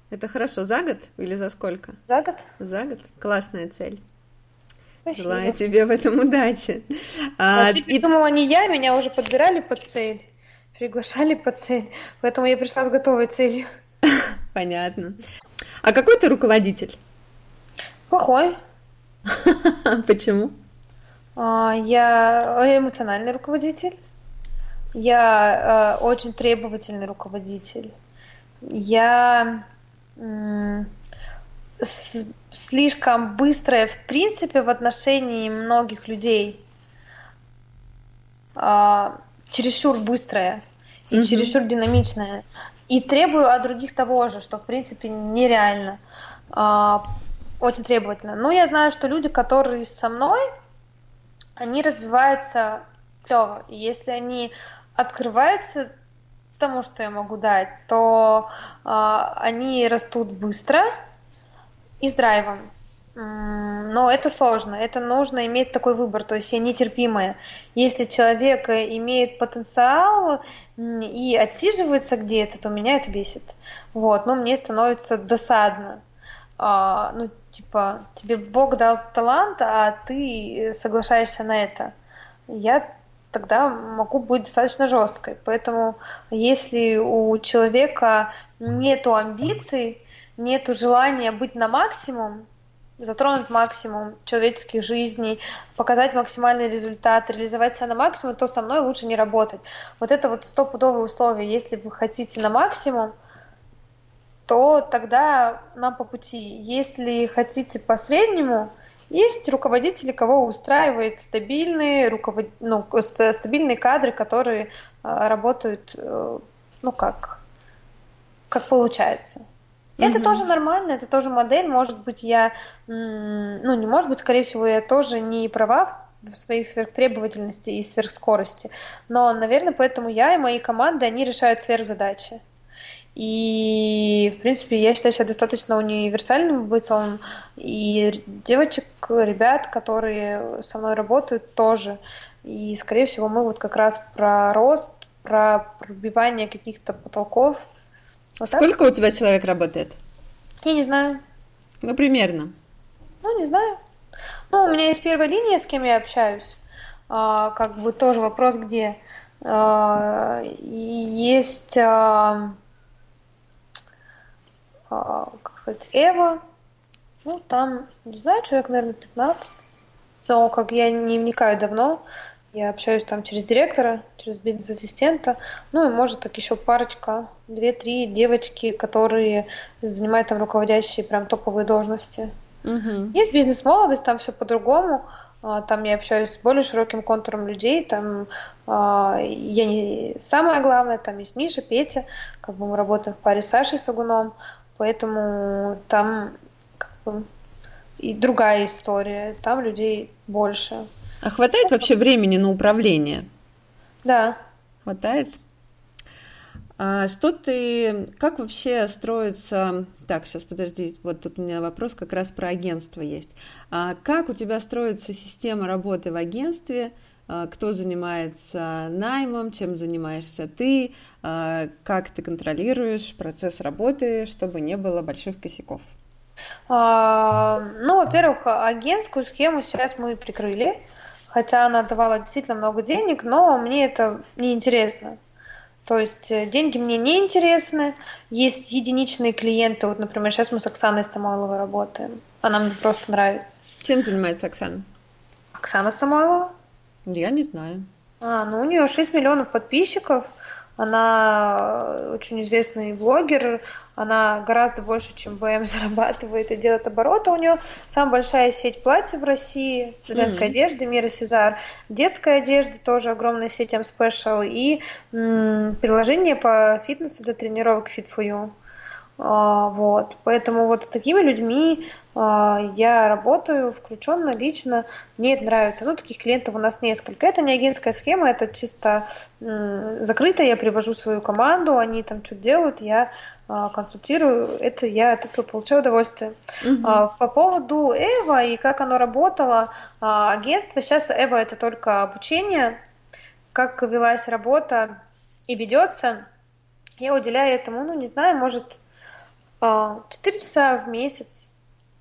[0.10, 0.64] Это хорошо.
[0.66, 1.94] За год или за сколько?
[2.08, 2.36] За год.
[2.60, 3.00] За год.
[3.20, 4.02] Классная цель.
[5.02, 5.24] Спасибо.
[5.24, 6.84] Желаю тебе в этом удачи.
[7.38, 8.00] А, и...
[8.00, 10.22] думала, не я, меня уже подбирали под цель
[10.78, 11.90] приглашали по цель,
[12.22, 13.66] поэтому я пришла с готовой целью.
[14.54, 15.14] Понятно.
[15.82, 16.98] А какой ты руководитель?
[18.10, 18.58] Плохой.
[20.08, 20.52] Почему?
[21.36, 23.98] А, я эмоциональный руководитель.
[24.94, 27.92] Я э, очень требовательный руководитель.
[28.62, 29.66] Я
[32.52, 36.64] слишком быстрая, в принципе, в отношении многих людей.
[39.54, 40.64] Чересчур быстрая
[41.12, 41.24] и mm-hmm.
[41.24, 42.44] чересчур динамичная.
[42.88, 46.00] И требую от других того же, что в принципе нереально.
[46.50, 47.06] А,
[47.60, 48.36] очень требовательно.
[48.36, 50.40] Но я знаю, что люди, которые со мной,
[51.56, 52.82] они развиваются
[53.26, 53.64] клево.
[53.70, 54.52] И если они
[54.96, 55.92] открываются
[56.58, 58.50] тому, что я могу дать, то
[58.84, 60.84] а, они растут быстро
[62.02, 62.58] и с драйвом.
[63.16, 67.36] Но это сложно, это нужно иметь такой выбор, то есть я нетерпимая.
[67.76, 70.42] Если человек имеет потенциал
[70.78, 73.44] и отсиживается где-то, то меня это бесит.
[73.94, 76.02] Вот, но мне становится досадно.
[76.58, 81.94] А, ну, типа, тебе Бог дал талант, а ты соглашаешься на это.
[82.48, 82.96] Я
[83.32, 85.38] тогда могу быть достаточно жесткой.
[85.44, 85.98] Поэтому
[86.32, 89.98] если у человека нету амбиций,
[90.38, 92.46] нету желания быть на максимум,
[92.98, 95.40] затронуть максимум человеческих жизней,
[95.76, 99.62] показать максимальный результат, реализовать себя на максимум, то со мной лучше не работать.
[100.00, 101.52] Вот это вот стопудовые условия.
[101.52, 103.14] Если вы хотите на максимум,
[104.48, 106.38] то тогда нам по пути.
[106.38, 108.72] Если хотите по среднему,
[109.10, 112.48] есть руководители, кого устраивает стабильные, руковод...
[112.60, 114.68] ну, стабильные кадры, которые э,
[115.04, 116.40] работают, э,
[116.82, 117.40] ну как,
[118.50, 119.46] как получается.
[119.98, 120.24] Это угу.
[120.24, 121.68] тоже нормально, это тоже модель.
[121.68, 122.54] Может быть, я,
[122.88, 128.72] ну, не может быть, скорее всего, я тоже не права в своей сверхтребовательности и сверхскорости.
[129.10, 132.42] Но, наверное, поэтому я и мои команды, они решают сверхзадачи.
[133.14, 137.20] И, в принципе, я считаю себя достаточно универсальным бойцом.
[137.56, 142.00] И девочек, ребят, которые со мной работают, тоже.
[142.44, 147.58] И, скорее всего, мы вот как раз про рост, про пробивание каких-то потолков–
[148.40, 148.92] вот Сколько так?
[148.92, 149.96] у тебя человек работает?
[150.64, 151.20] Я не знаю.
[151.82, 152.52] Ну, примерно.
[153.22, 153.78] Ну, не знаю.
[154.52, 156.56] Ну, у меня есть первая линия, с кем я общаюсь.
[157.10, 158.98] А, как бы тоже вопрос, где.
[159.42, 162.54] А, есть, а,
[164.90, 166.40] а, как сказать, Эва.
[167.26, 169.52] Ну, там, не знаю, человек, наверное, 15.
[170.28, 172.02] Но как я не вникаю давно,
[172.54, 175.38] я общаюсь там через директора, через бизнес-ассистента,
[175.72, 179.48] ну и может так еще парочка, две-три девочки, которые
[179.82, 182.32] занимают там руководящие прям топовые должности.
[182.64, 183.12] Угу.
[183.14, 185.04] Есть бизнес-молодость, там все по-другому.
[185.42, 187.84] А, там я общаюсь с более широким контуром людей.
[187.84, 188.28] Там
[188.68, 192.06] а, я не самое главное, там есть Миша, Петя,
[192.40, 194.34] как бы мы работаем в паре с Сашей Сагуном,
[194.78, 196.32] поэтому там
[197.06, 197.24] бы
[198.00, 200.88] и другая история, там людей больше.
[201.24, 203.26] А хватает вообще времени на управление?
[204.04, 204.38] Да.
[204.84, 205.30] Хватает?
[206.78, 212.12] А что ты, как вообще строится, так, сейчас подожди, вот тут у меня вопрос как
[212.12, 213.30] раз про агентство есть.
[213.72, 216.92] А как у тебя строится система работы в агентстве,
[217.30, 224.76] а, кто занимается наймом, чем занимаешься ты, а, как ты контролируешь процесс работы, чтобы не
[224.76, 225.82] было больших косяков?
[226.68, 230.80] А, ну, во-первых, агентскую схему сейчас мы прикрыли,
[231.34, 235.18] хотя она давала действительно много денег, но мне это не интересно.
[235.86, 237.96] То есть э, деньги мне не интересны,
[238.30, 243.58] есть единичные клиенты, вот, например, сейчас мы с Оксаной Самойловой работаем, она мне просто нравится.
[243.80, 244.84] Чем занимается Оксана?
[245.52, 246.54] Оксана Самойлова?
[247.06, 247.84] Я не знаю.
[248.22, 250.26] А, ну у нее 6 миллионов подписчиков,
[250.76, 253.62] она очень известный блогер,
[253.96, 257.30] она гораздо больше, чем БМ зарабатывает и делает обороты.
[257.30, 260.50] У нее самая большая сеть платьев в России, женской mm-hmm.
[260.50, 261.60] одежды, Мира Сезар,
[261.90, 264.82] детская одежда, тоже огромная сеть M Special и
[265.12, 268.50] м- приложение по фитнесу для тренировок Fit4U.
[268.50, 268.63] А,
[269.18, 270.18] вот.
[270.24, 274.86] Поэтому вот с такими людьми а, я работаю включенно, лично,
[275.18, 275.86] мне это нравится.
[275.86, 277.28] Ну, таких клиентов у нас несколько.
[277.28, 279.08] Это не агентская схема, это чисто
[279.40, 283.12] закрыто, я привожу свою команду, они там что-то делают, я
[283.48, 286.34] а, консультирую, это я от этого получаю удовольствие.
[286.66, 286.82] Угу.
[287.20, 292.80] По поводу Эва и как оно работало, агентство, сейчас Эва это только обучение,
[293.52, 295.02] как велась работа
[295.46, 296.26] и ведется,
[297.00, 298.80] я уделяю этому, ну, не знаю, может,
[299.64, 301.50] 4 часа в месяц,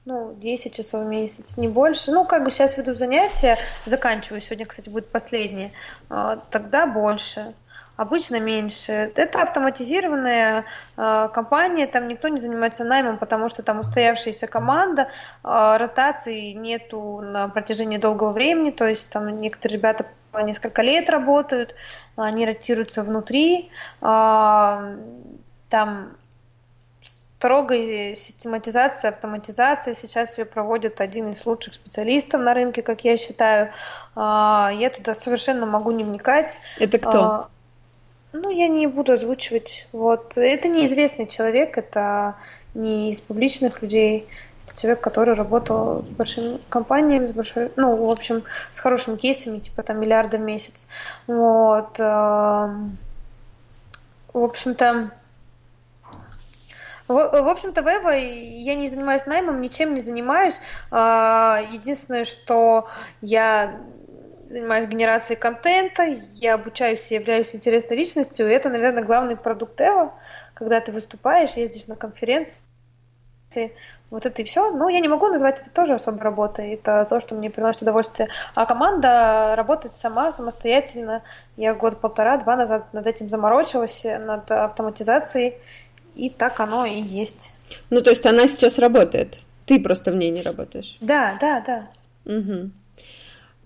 [0.05, 2.11] ну, 10 часов в месяц, не больше.
[2.11, 5.73] Ну, как бы сейчас веду занятия, заканчиваю, сегодня, кстати, будет последнее,
[6.11, 7.55] а, тогда больше.
[7.97, 9.13] Обычно меньше.
[9.15, 10.65] Это автоматизированная
[10.97, 15.09] э, компания, там никто не занимается наймом, потому что там устоявшаяся команда,
[15.45, 21.11] э, ротации нету на протяжении долгого времени, то есть там некоторые ребята по несколько лет
[21.11, 21.75] работают,
[22.17, 23.71] они ротируются внутри,
[24.01, 24.97] э,
[25.69, 26.17] там
[27.43, 29.95] строгой систематизации, автоматизации.
[29.95, 33.73] Сейчас ее проводит один из лучших специалистов на рынке, как я считаю.
[34.15, 36.61] А, я туда совершенно могу не вникать.
[36.79, 37.23] Это кто?
[37.25, 37.49] А,
[38.33, 39.89] ну, я не буду озвучивать.
[39.91, 40.35] Вот.
[40.37, 42.37] Это неизвестный человек, это
[42.75, 44.29] не из публичных людей.
[44.69, 49.59] Это человек, который работал с большими компаниями, с большой, ну, в общем, с хорошими кейсами,
[49.59, 50.87] типа там миллиарда в месяц.
[51.27, 51.99] Вот.
[51.99, 52.79] В
[54.33, 55.11] общем-то,
[57.13, 60.61] в, общем-то, в я не занимаюсь наймом, ничем не занимаюсь.
[60.91, 62.89] А, единственное, что
[63.21, 63.81] я
[64.49, 66.03] занимаюсь генерацией контента,
[66.35, 70.13] я обучаюсь и являюсь интересной личностью, и это, наверное, главный продукт Эво,
[70.55, 72.65] когда ты выступаешь, ездишь на конференции,
[74.13, 74.71] вот это и все.
[74.71, 76.75] Но я не могу назвать это тоже особой работой.
[76.75, 78.29] Это то, что мне приносит удовольствие.
[78.55, 81.23] А команда работает сама, самостоятельно.
[81.57, 85.55] Я год-полтора-два назад над этим заморочилась, над автоматизацией.
[86.15, 87.55] И так оно и есть.
[87.91, 89.41] Ну, то есть она сейчас работает.
[89.67, 90.97] Ты просто в ней не работаешь.
[91.01, 91.89] Да, да, да.
[92.25, 92.71] Угу.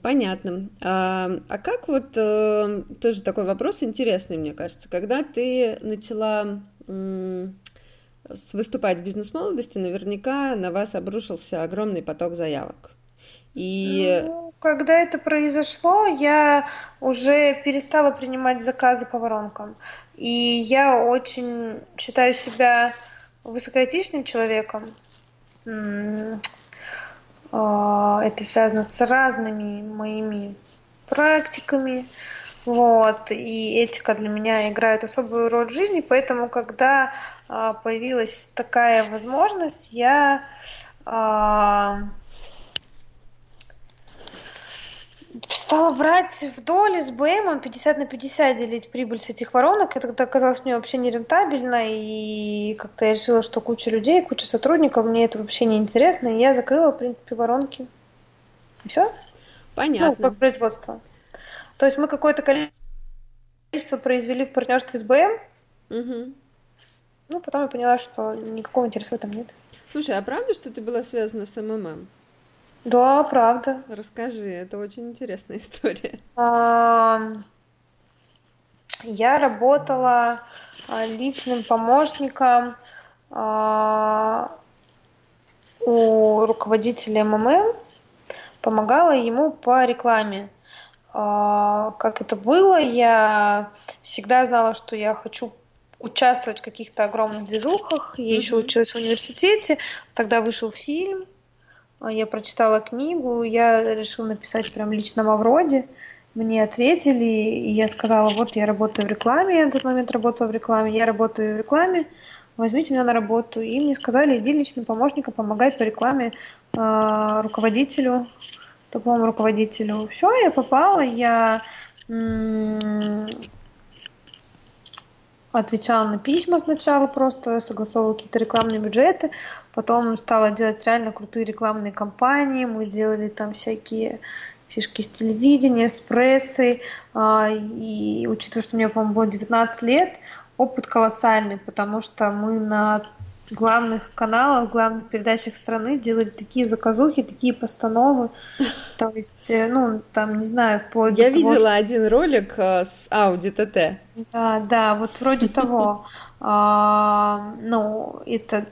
[0.03, 0.69] Понятно.
[0.81, 6.61] А, а как вот э, тоже такой вопрос интересный, мне кажется, когда ты начала
[8.53, 12.93] выступать в бизнес-молодости, наверняка на вас обрушился огромный поток заявок.
[13.55, 14.23] И...
[14.27, 16.67] Ну, когда это произошло, я
[17.01, 19.77] уже перестала принимать заказы по воронкам.
[20.17, 22.95] И я очень считаю себя
[23.45, 24.85] высокоэтичным человеком.
[27.53, 30.55] А, это связано с разными моими
[31.07, 32.07] практиками.
[32.65, 37.13] Вот, и этика для меня играет особую роль в жизни, поэтому, когда
[37.49, 40.43] а, появилась такая возможность, я
[41.05, 42.09] а,
[45.49, 49.97] стала брать в доли с БМом 50 на 50 делить прибыль с этих воронок.
[49.97, 55.25] Это оказалось мне вообще нерентабельно, и как-то я решила, что куча людей, куча сотрудников, мне
[55.25, 57.87] это вообще не интересно, и я закрыла, в принципе, воронки.
[58.85, 59.13] И все.
[59.75, 60.15] Понятно.
[60.19, 61.01] Ну, как производство.
[61.79, 65.33] То есть мы какое-то количество произвели в партнерстве с БМ,
[65.91, 66.33] угу.
[67.29, 69.49] ну, потом я поняла, что никакого интереса в этом нет.
[69.93, 72.07] Слушай, а правда, что ты была связана с МММ?
[72.87, 73.83] Да, правда.
[73.89, 76.21] Расскажи, это очень интересная история.
[79.03, 80.41] Я работала
[80.89, 82.77] а, личным помощником
[83.31, 84.57] а,
[85.85, 87.75] у руководителя МММ,
[88.63, 90.49] помогала ему по рекламе.
[91.13, 93.71] А, как это было, я
[94.03, 95.53] всегда знала, что я хочу
[95.99, 98.15] участвовать в каких-то огромных движухах.
[98.17, 98.37] Я mm-hmm.
[98.37, 99.79] еще училась в университете,
[100.15, 101.27] тогда вышел фильм,
[102.03, 105.87] я прочитала книгу, я решила написать прям лично в вроде.
[106.35, 110.49] Мне ответили, и я сказала, вот я работаю в рекламе, я на тот момент работала
[110.49, 112.07] в рекламе, я работаю в рекламе,
[112.59, 113.63] возьмите меня на работу.
[113.63, 116.33] И мне сказали, иди личным помощником помогать по рекламе
[116.77, 118.27] э, руководителю,
[118.91, 120.07] такому руководителю.
[120.09, 121.63] Все, я попала, я
[125.53, 129.31] отвечала на письма сначала просто, согласовывала какие-то рекламные бюджеты,
[129.77, 134.21] потом стала делать реально крутые рекламные кампании, мы делали там всякие
[134.69, 140.15] фишки с телевидения, с прессой, а, и учитывая, что мне, по-моему, было 19 лет,
[140.57, 143.03] опыт колоссальный, потому что мы на
[143.51, 148.31] главных каналах, главных передачах страны делали такие заказухи, такие постановы.
[148.97, 151.75] То есть, э, ну, там, не знаю, вплоть Я до видела что...
[151.75, 153.97] один ролик э, с Audi TT.
[154.33, 156.07] Да, да, вот вроде того.
[156.41, 158.67] А, ну, это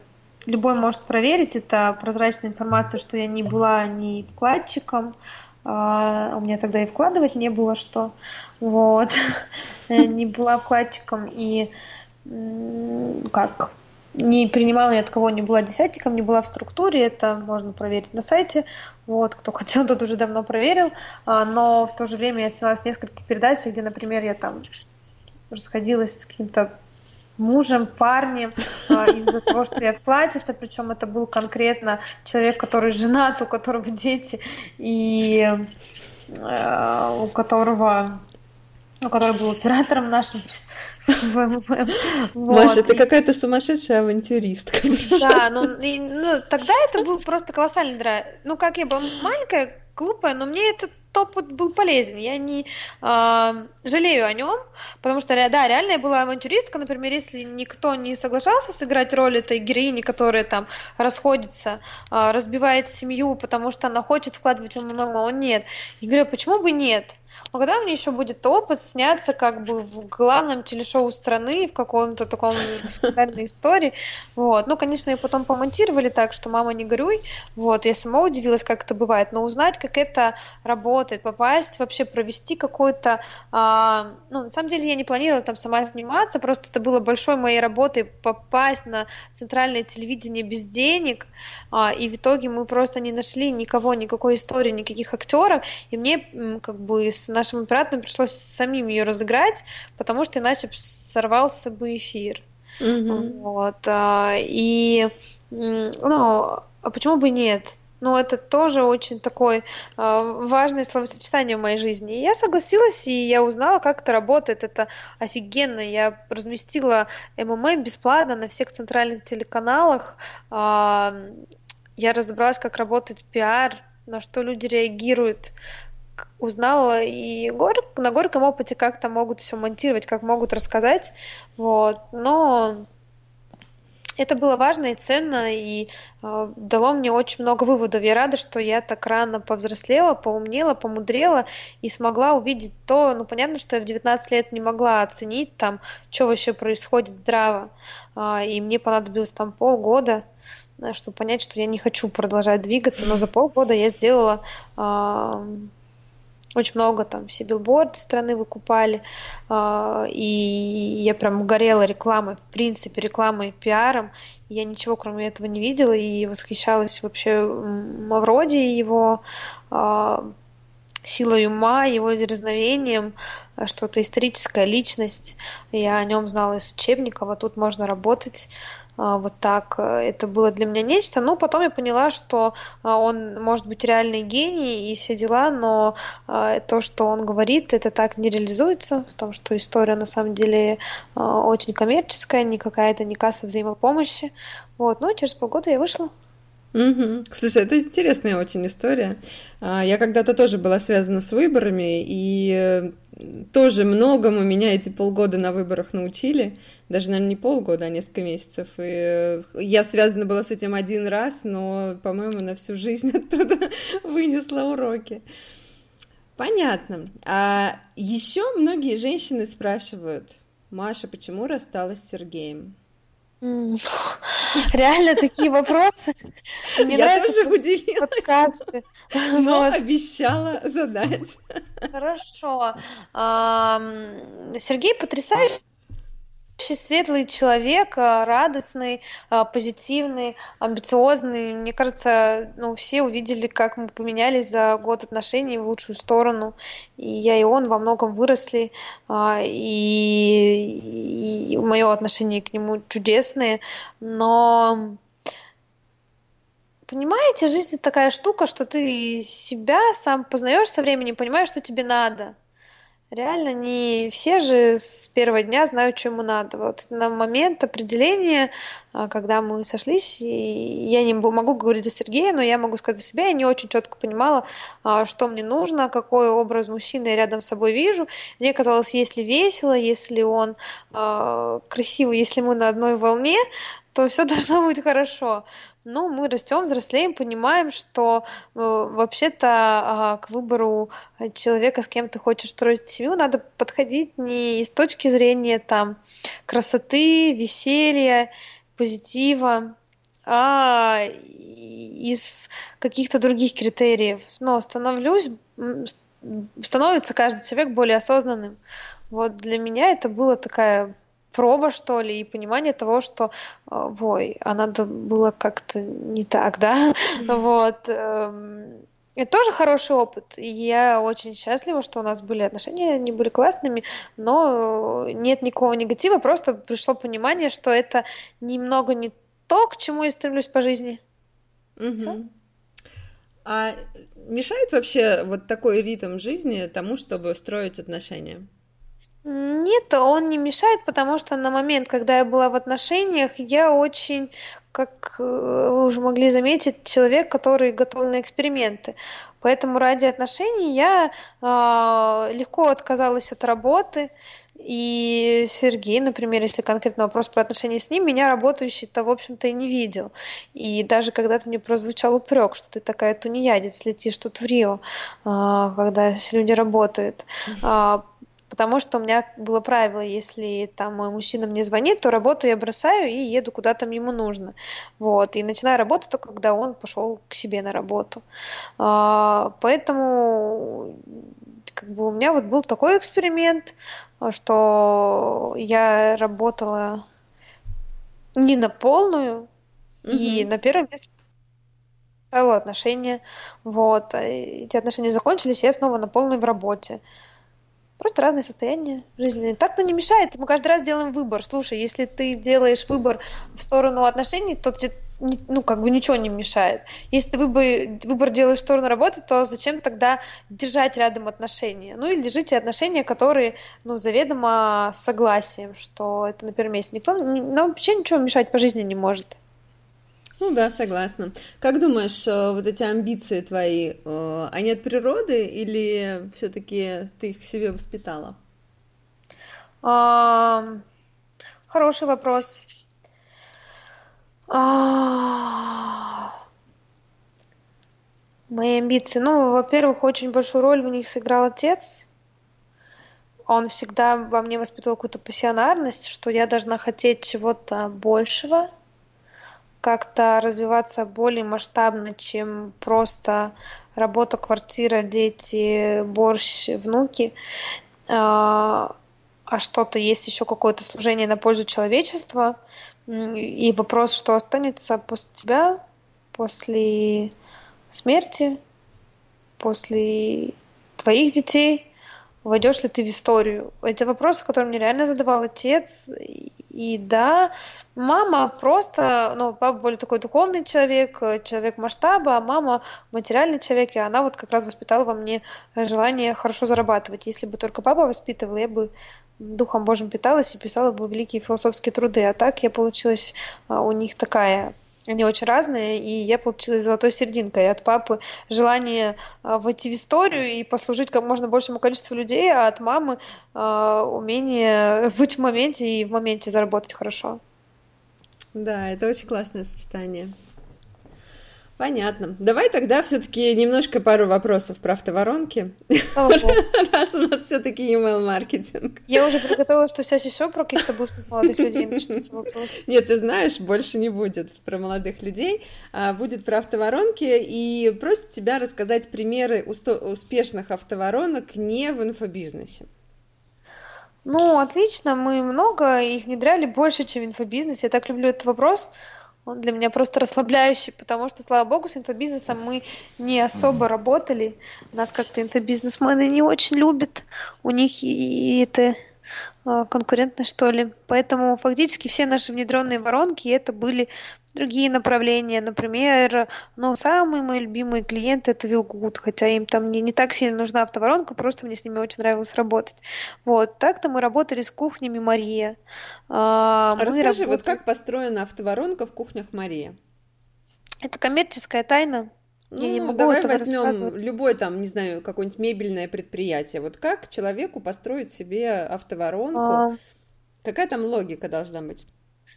[0.47, 5.15] любой может проверить, это прозрачная информация, что я не была ни вкладчиком,
[5.65, 8.13] а, у меня тогда и вкладывать не было что,
[8.61, 9.09] вот,
[9.89, 11.71] не была вкладчиком и
[13.33, 13.73] как
[14.15, 18.15] не принимала ни от кого, не была десятником, не была в структуре, это можно проверить
[18.15, 18.65] на сайте.
[19.07, 20.93] Вот, кто хотел, тот уже давно проверил.
[21.27, 24.63] А, но в то же время я снялась в нескольких передачах, где, например, я там
[25.51, 26.79] расходилась с каким-то
[27.39, 28.53] мужем, парнем
[28.89, 33.47] а, из-за того, что я в платьице, причем это был конкретно человек, который женат, у
[33.47, 34.41] которого дети,
[34.79, 35.47] и
[36.41, 38.21] а, у которого
[39.01, 40.41] ну, который был оператором нашим
[42.35, 44.81] Маша, ты какая-то сумасшедшая авантюристка.
[45.21, 48.25] Да, ну, ну тогда это был просто колоссальный драйв.
[48.45, 52.17] Ну, как я была маленькая, глупая, но мне этот опыт был полезен.
[52.17, 52.67] Я не
[53.03, 54.59] э, жалею о нем,
[55.03, 56.79] потому что, да, реально я была авантюристка.
[56.79, 63.35] Например, если никто не соглашался сыграть роль этой героини, которая там расходится, э, разбивает семью,
[63.35, 65.65] потому что она хочет вкладывать в маму, он нет.
[66.01, 67.17] Я говорю, почему бы нет?
[67.55, 72.53] Когда мне еще будет опыт сняться как бы в главном телешоу страны, в каком-то таком
[72.89, 73.93] скандальной истории,
[74.35, 74.67] вот.
[74.67, 77.23] Ну, конечно, ее потом помонтировали так, что «мама, не горюй»,
[77.55, 77.85] вот.
[77.85, 83.21] Я сама удивилась, как это бывает, но узнать, как это работает, попасть, вообще провести какой-то...
[83.53, 87.37] А, ну, на самом деле я не планировала там сама заниматься, просто это было большой
[87.37, 91.29] моей работой попасть на центральное телевидение без денег,
[91.71, 96.19] а, и в итоге мы просто не нашли никого, никакой истории, никаких актеров, и мне
[96.61, 99.65] как бы с нашим операторам пришлось самим ее разыграть,
[99.99, 102.43] потому что иначе сорвался бы эфир.
[102.81, 103.41] Mm-hmm.
[103.41, 103.87] Вот.
[103.87, 105.09] А, и,
[105.51, 107.79] ну, а почему бы нет?
[108.01, 109.63] Ну, это тоже очень такое э,
[109.97, 112.19] важное словосочетание в моей жизни.
[112.19, 114.65] И я согласилась, и я узнала, как это работает.
[114.65, 115.81] Это офигенно.
[115.81, 117.07] Я разместила
[117.39, 120.17] ММА бесплатно на всех центральных телеканалах.
[120.51, 121.13] Э,
[121.97, 123.75] я разобралась, как работает пиар,
[124.07, 125.53] на что люди реагируют,
[126.39, 131.13] узнала и гор, на горьком опыте как-то могут все монтировать, как могут рассказать,
[131.57, 132.87] вот, но
[134.17, 135.89] это было важно и ценно, и
[136.23, 138.03] э, дало мне очень много выводов.
[138.03, 141.47] Я рада, что я так рано повзрослела, поумнела, помудрела
[141.83, 145.81] и смогла увидеть то, ну, понятно, что я в 19 лет не могла оценить там,
[146.11, 147.71] что вообще происходит здраво,
[148.15, 150.25] э, и мне понадобилось там полгода,
[150.93, 154.45] чтобы понять, что я не хочу продолжать двигаться, но за полгода я сделала
[154.77, 155.47] э,
[156.55, 159.03] очень много там все билборды страны выкупали,
[159.49, 164.11] а, и я прям горела рекламой, в принципе, рекламой, пиаром.
[164.49, 169.23] Я ничего кроме этого не видела и восхищалась вообще Мавроди его
[169.71, 170.31] а,
[171.03, 173.15] силой ума, его дерзновением,
[173.67, 175.37] что-то историческая личность.
[175.71, 178.49] Я о нем знала из учебников, а тут можно работать
[178.97, 179.79] вот так.
[179.79, 181.21] Это было для меня нечто.
[181.21, 185.95] Ну, потом я поняла, что а, он может быть реальный гений и все дела, но
[186.27, 190.35] а, то, что он говорит, это так не реализуется, в том, что история на самом
[190.35, 190.79] деле
[191.15, 194.33] очень коммерческая, не какая-то не касса взаимопомощи.
[194.79, 196.09] Вот, ну, через полгода я вышла.
[196.75, 197.25] Угу.
[197.31, 199.17] Слушай, это интересная очень история.
[199.61, 202.91] Я когда-то тоже была связана с выборами, и э,
[203.53, 206.59] тоже многому меня эти полгода на выборах научили.
[206.89, 208.67] Даже, наверное, не полгода, а несколько месяцев.
[208.79, 213.71] И э, я связана была с этим один раз, но, по-моему, на всю жизнь оттуда
[214.03, 215.23] вынесла уроки.
[216.37, 217.09] Понятно.
[217.25, 220.33] А еще многие женщины спрашивают,
[220.71, 222.75] Маша, почему рассталась с Сергеем?
[224.73, 226.15] Реально такие вопросы.
[226.79, 228.09] Мне Я тоже удивилась.
[228.11, 228.83] Подкасты.
[229.15, 229.75] Но вот.
[229.75, 231.39] обещала задать.
[231.93, 232.75] Хорошо.
[234.59, 235.61] Сергей потрясающий
[236.59, 241.53] очень светлый человек, а, радостный, а, позитивный, амбициозный.
[241.53, 246.55] Мне кажется, ну, все увидели, как мы поменялись за год отношений в лучшую сторону.
[246.97, 248.73] И я, и он во многом выросли.
[249.09, 249.51] А, и,
[251.51, 253.61] и мое отношение к нему чудесное.
[254.01, 254.97] Но
[256.87, 262.37] Понимаете, жизнь такая штука, что ты себя сам познаешь со временем, понимаешь, что тебе надо.
[263.15, 266.59] Реально не все же с первого дня знают, что ему надо.
[266.59, 268.51] Вот на момент определения,
[268.93, 273.05] а, когда мы сошлись, я не могу говорить за Сергея, но я могу сказать за
[273.05, 274.45] себя, я не очень четко понимала,
[274.83, 278.09] а, что мне нужно, какой образ мужчины я рядом с собой вижу.
[278.41, 280.57] Мне казалось, если весело, если он
[280.93, 283.39] а, красивый, если мы на одной волне,
[283.95, 285.45] то все должно быть хорошо
[285.85, 288.25] ну, мы растем, взрослеем, понимаем, что
[288.55, 290.91] э, вообще-то э, к выбору
[291.35, 295.97] человека, с кем ты хочешь строить семью, надо подходить не из точки зрения там
[296.47, 298.31] красоты, веселья,
[298.77, 299.77] позитива,
[300.25, 304.23] а из каких-то других критериев.
[304.41, 305.29] Но становлюсь,
[306.63, 308.57] становится каждый человек более осознанным.
[309.11, 310.95] Вот для меня это была такая
[311.35, 313.31] проба, что ли, и понимание того, что,
[313.71, 316.95] ой, а надо было как-то не так, да,
[317.27, 317.89] вот.
[317.89, 320.39] Эм, это тоже хороший опыт.
[320.39, 323.85] И я очень счастлива, что у нас были отношения, они были классными,
[324.17, 328.05] но нет никакого негатива, просто пришло понимание, что это
[328.41, 329.13] немного не
[329.47, 330.99] то, к чему я стремлюсь по жизни.
[331.77, 332.29] Угу.
[333.45, 333.75] А
[334.17, 338.47] мешает вообще вот такой ритм жизни тому, чтобы строить отношения?
[339.25, 344.31] Нет, он не мешает, потому что на момент, когда я была в отношениях, я очень,
[344.71, 348.95] как э, вы уже могли заметить, человек, который готов на эксперименты.
[349.41, 351.11] Поэтому ради отношений я
[351.41, 354.11] э, легко отказалась от работы.
[354.57, 359.53] И Сергей, например, если конкретно вопрос про отношения с ним, меня работающий-то, в общем-то, и
[359.53, 360.13] не видел.
[360.55, 364.81] И даже когда-то мне прозвучал упрек, что ты такая тунеядец, летишь тут в Рио, э,
[365.25, 367.27] когда люди работают.
[367.63, 368.01] Э,
[368.55, 372.57] потому что у меня было правило, если там мой мужчина мне звонит, то работу я
[372.57, 374.55] бросаю и еду куда там ему нужно.
[375.01, 375.35] Вот.
[375.35, 378.23] И начинаю работать только когда он пошел к себе на работу.
[378.79, 380.95] А, поэтому
[381.75, 383.75] как бы у меня вот был такой эксперимент,
[384.31, 387.05] что я работала
[388.37, 389.49] не на полную,
[390.05, 390.17] mm-hmm.
[390.17, 391.25] и на первом месте
[392.29, 393.21] стало отношения.
[393.65, 394.15] Вот.
[394.15, 397.01] Эти отношения закончились, и я снова на полной в работе.
[397.99, 399.55] Просто разные состояния жизненные.
[399.55, 400.37] Так-то не мешает.
[400.37, 401.45] Мы каждый раз делаем выбор.
[401.45, 403.21] Слушай, если ты делаешь выбор
[403.55, 406.83] в сторону отношений, то тебе ну, как бы ничего не мешает.
[407.11, 407.65] Если ты выбор,
[408.05, 410.21] выбор делаешь в сторону работы, то зачем тогда
[410.51, 411.97] держать рядом отношения?
[411.97, 416.97] Ну, или держите отношения, которые, ну, заведомо согласием, что это на первом месте.
[416.97, 419.37] Никто нам вообще ничего мешать по жизни не может.
[420.41, 421.33] Ну да, согласна.
[421.61, 427.45] Как думаешь, э, вот эти амбиции твои, э, они от природы или все-таки ты их
[427.45, 428.35] себе воспитала?
[429.83, 430.65] А,
[431.69, 432.67] хороший вопрос.
[434.49, 436.33] А,
[438.49, 439.21] мои амбиции.
[439.21, 442.09] Ну, во-первых, очень большую роль в них сыграл отец.
[443.47, 448.69] Он всегда во мне воспитывал какую-то пассионарность, что я должна хотеть чего-то большего–
[449.85, 453.53] как-то развиваться более масштабно, чем просто
[453.95, 457.35] работа, квартира, дети, борщ, внуки,
[458.09, 458.97] а,
[459.45, 462.57] а что-то есть еще какое-то служение на пользу человечества.
[463.07, 465.79] И вопрос, что останется после тебя,
[466.33, 467.31] после
[467.91, 468.57] смерти,
[469.59, 470.55] после
[470.97, 471.93] твоих детей,
[472.43, 473.71] войдешь ли ты в историю?
[473.83, 476.09] Это вопросы, которые мне реально задавал отец.
[476.75, 477.53] И да,
[477.95, 484.01] мама просто, ну, папа более такой духовный человек, человек масштаба, а мама материальный человек, и
[484.01, 485.43] она вот как раз воспитала во мне
[485.77, 487.27] желание хорошо зарабатывать.
[487.27, 488.91] Если бы только папа воспитывал, я бы
[489.39, 492.25] духом Божьим питалась и писала бы великие философские труды.
[492.25, 493.35] А так я получилась
[493.69, 494.75] а, у них такая
[495.07, 497.71] они очень разные, и я получилась золотой серединкой.
[497.71, 502.69] От папы желание э, войти в историю и послужить как можно большему количеству людей, а
[502.69, 503.19] от мамы
[503.55, 507.41] э, умение быть в моменте и в моменте заработать хорошо.
[508.55, 510.33] Да, это очень классное сочетание.
[511.77, 512.37] Понятно.
[512.39, 515.75] Давай тогда все-таки немножко пару вопросов про автоворонки.
[516.93, 519.01] Раз у нас все-таки email маркетинг.
[519.09, 522.85] Я уже приготовила, что сейчас еще про каких-то бывших молодых людей начнутся вопросы.
[522.87, 528.31] Нет, ты знаешь, больше не будет про молодых людей, а будет про автоворонки и просит
[528.31, 532.87] тебя рассказать примеры успешных автоворонок не в инфобизнесе.
[534.25, 537.89] Ну, отлично, мы много их внедряли, больше, чем в инфобизнесе.
[537.89, 538.91] Я так люблю этот вопрос.
[539.45, 542.83] Он для меня просто расслабляющий, потому что, слава богу, с инфобизнесом мы
[543.19, 544.57] не особо работали.
[544.93, 547.25] Нас как-то инфобизнесмены не очень любят.
[547.63, 548.95] У них и это
[549.67, 550.93] а, конкурентно, что ли.
[551.07, 554.09] Поэтому фактически все наши внедренные воронки это были
[554.55, 555.61] другие направления.
[555.61, 560.59] Например, ну, самые мои любимые клиенты это Вилгуд, хотя им там не, не так сильно
[560.59, 563.03] нужна автоворонка, просто мне с ними очень нравилось работать.
[563.45, 565.77] Вот, так-то мы работали с кухнями Мария.
[566.29, 567.47] А, Расскажи, работали...
[567.47, 569.97] вот как построена автоворонка в кухнях Мария?
[571.03, 572.31] Это коммерческая тайна.
[572.71, 576.83] Я не ну, могу давай возьмем любой там, не знаю, какое-нибудь мебельное предприятие.
[576.83, 579.61] Вот как человеку построить себе автоворонку?
[579.61, 579.97] А...
[580.65, 582.07] Какая там логика должна быть?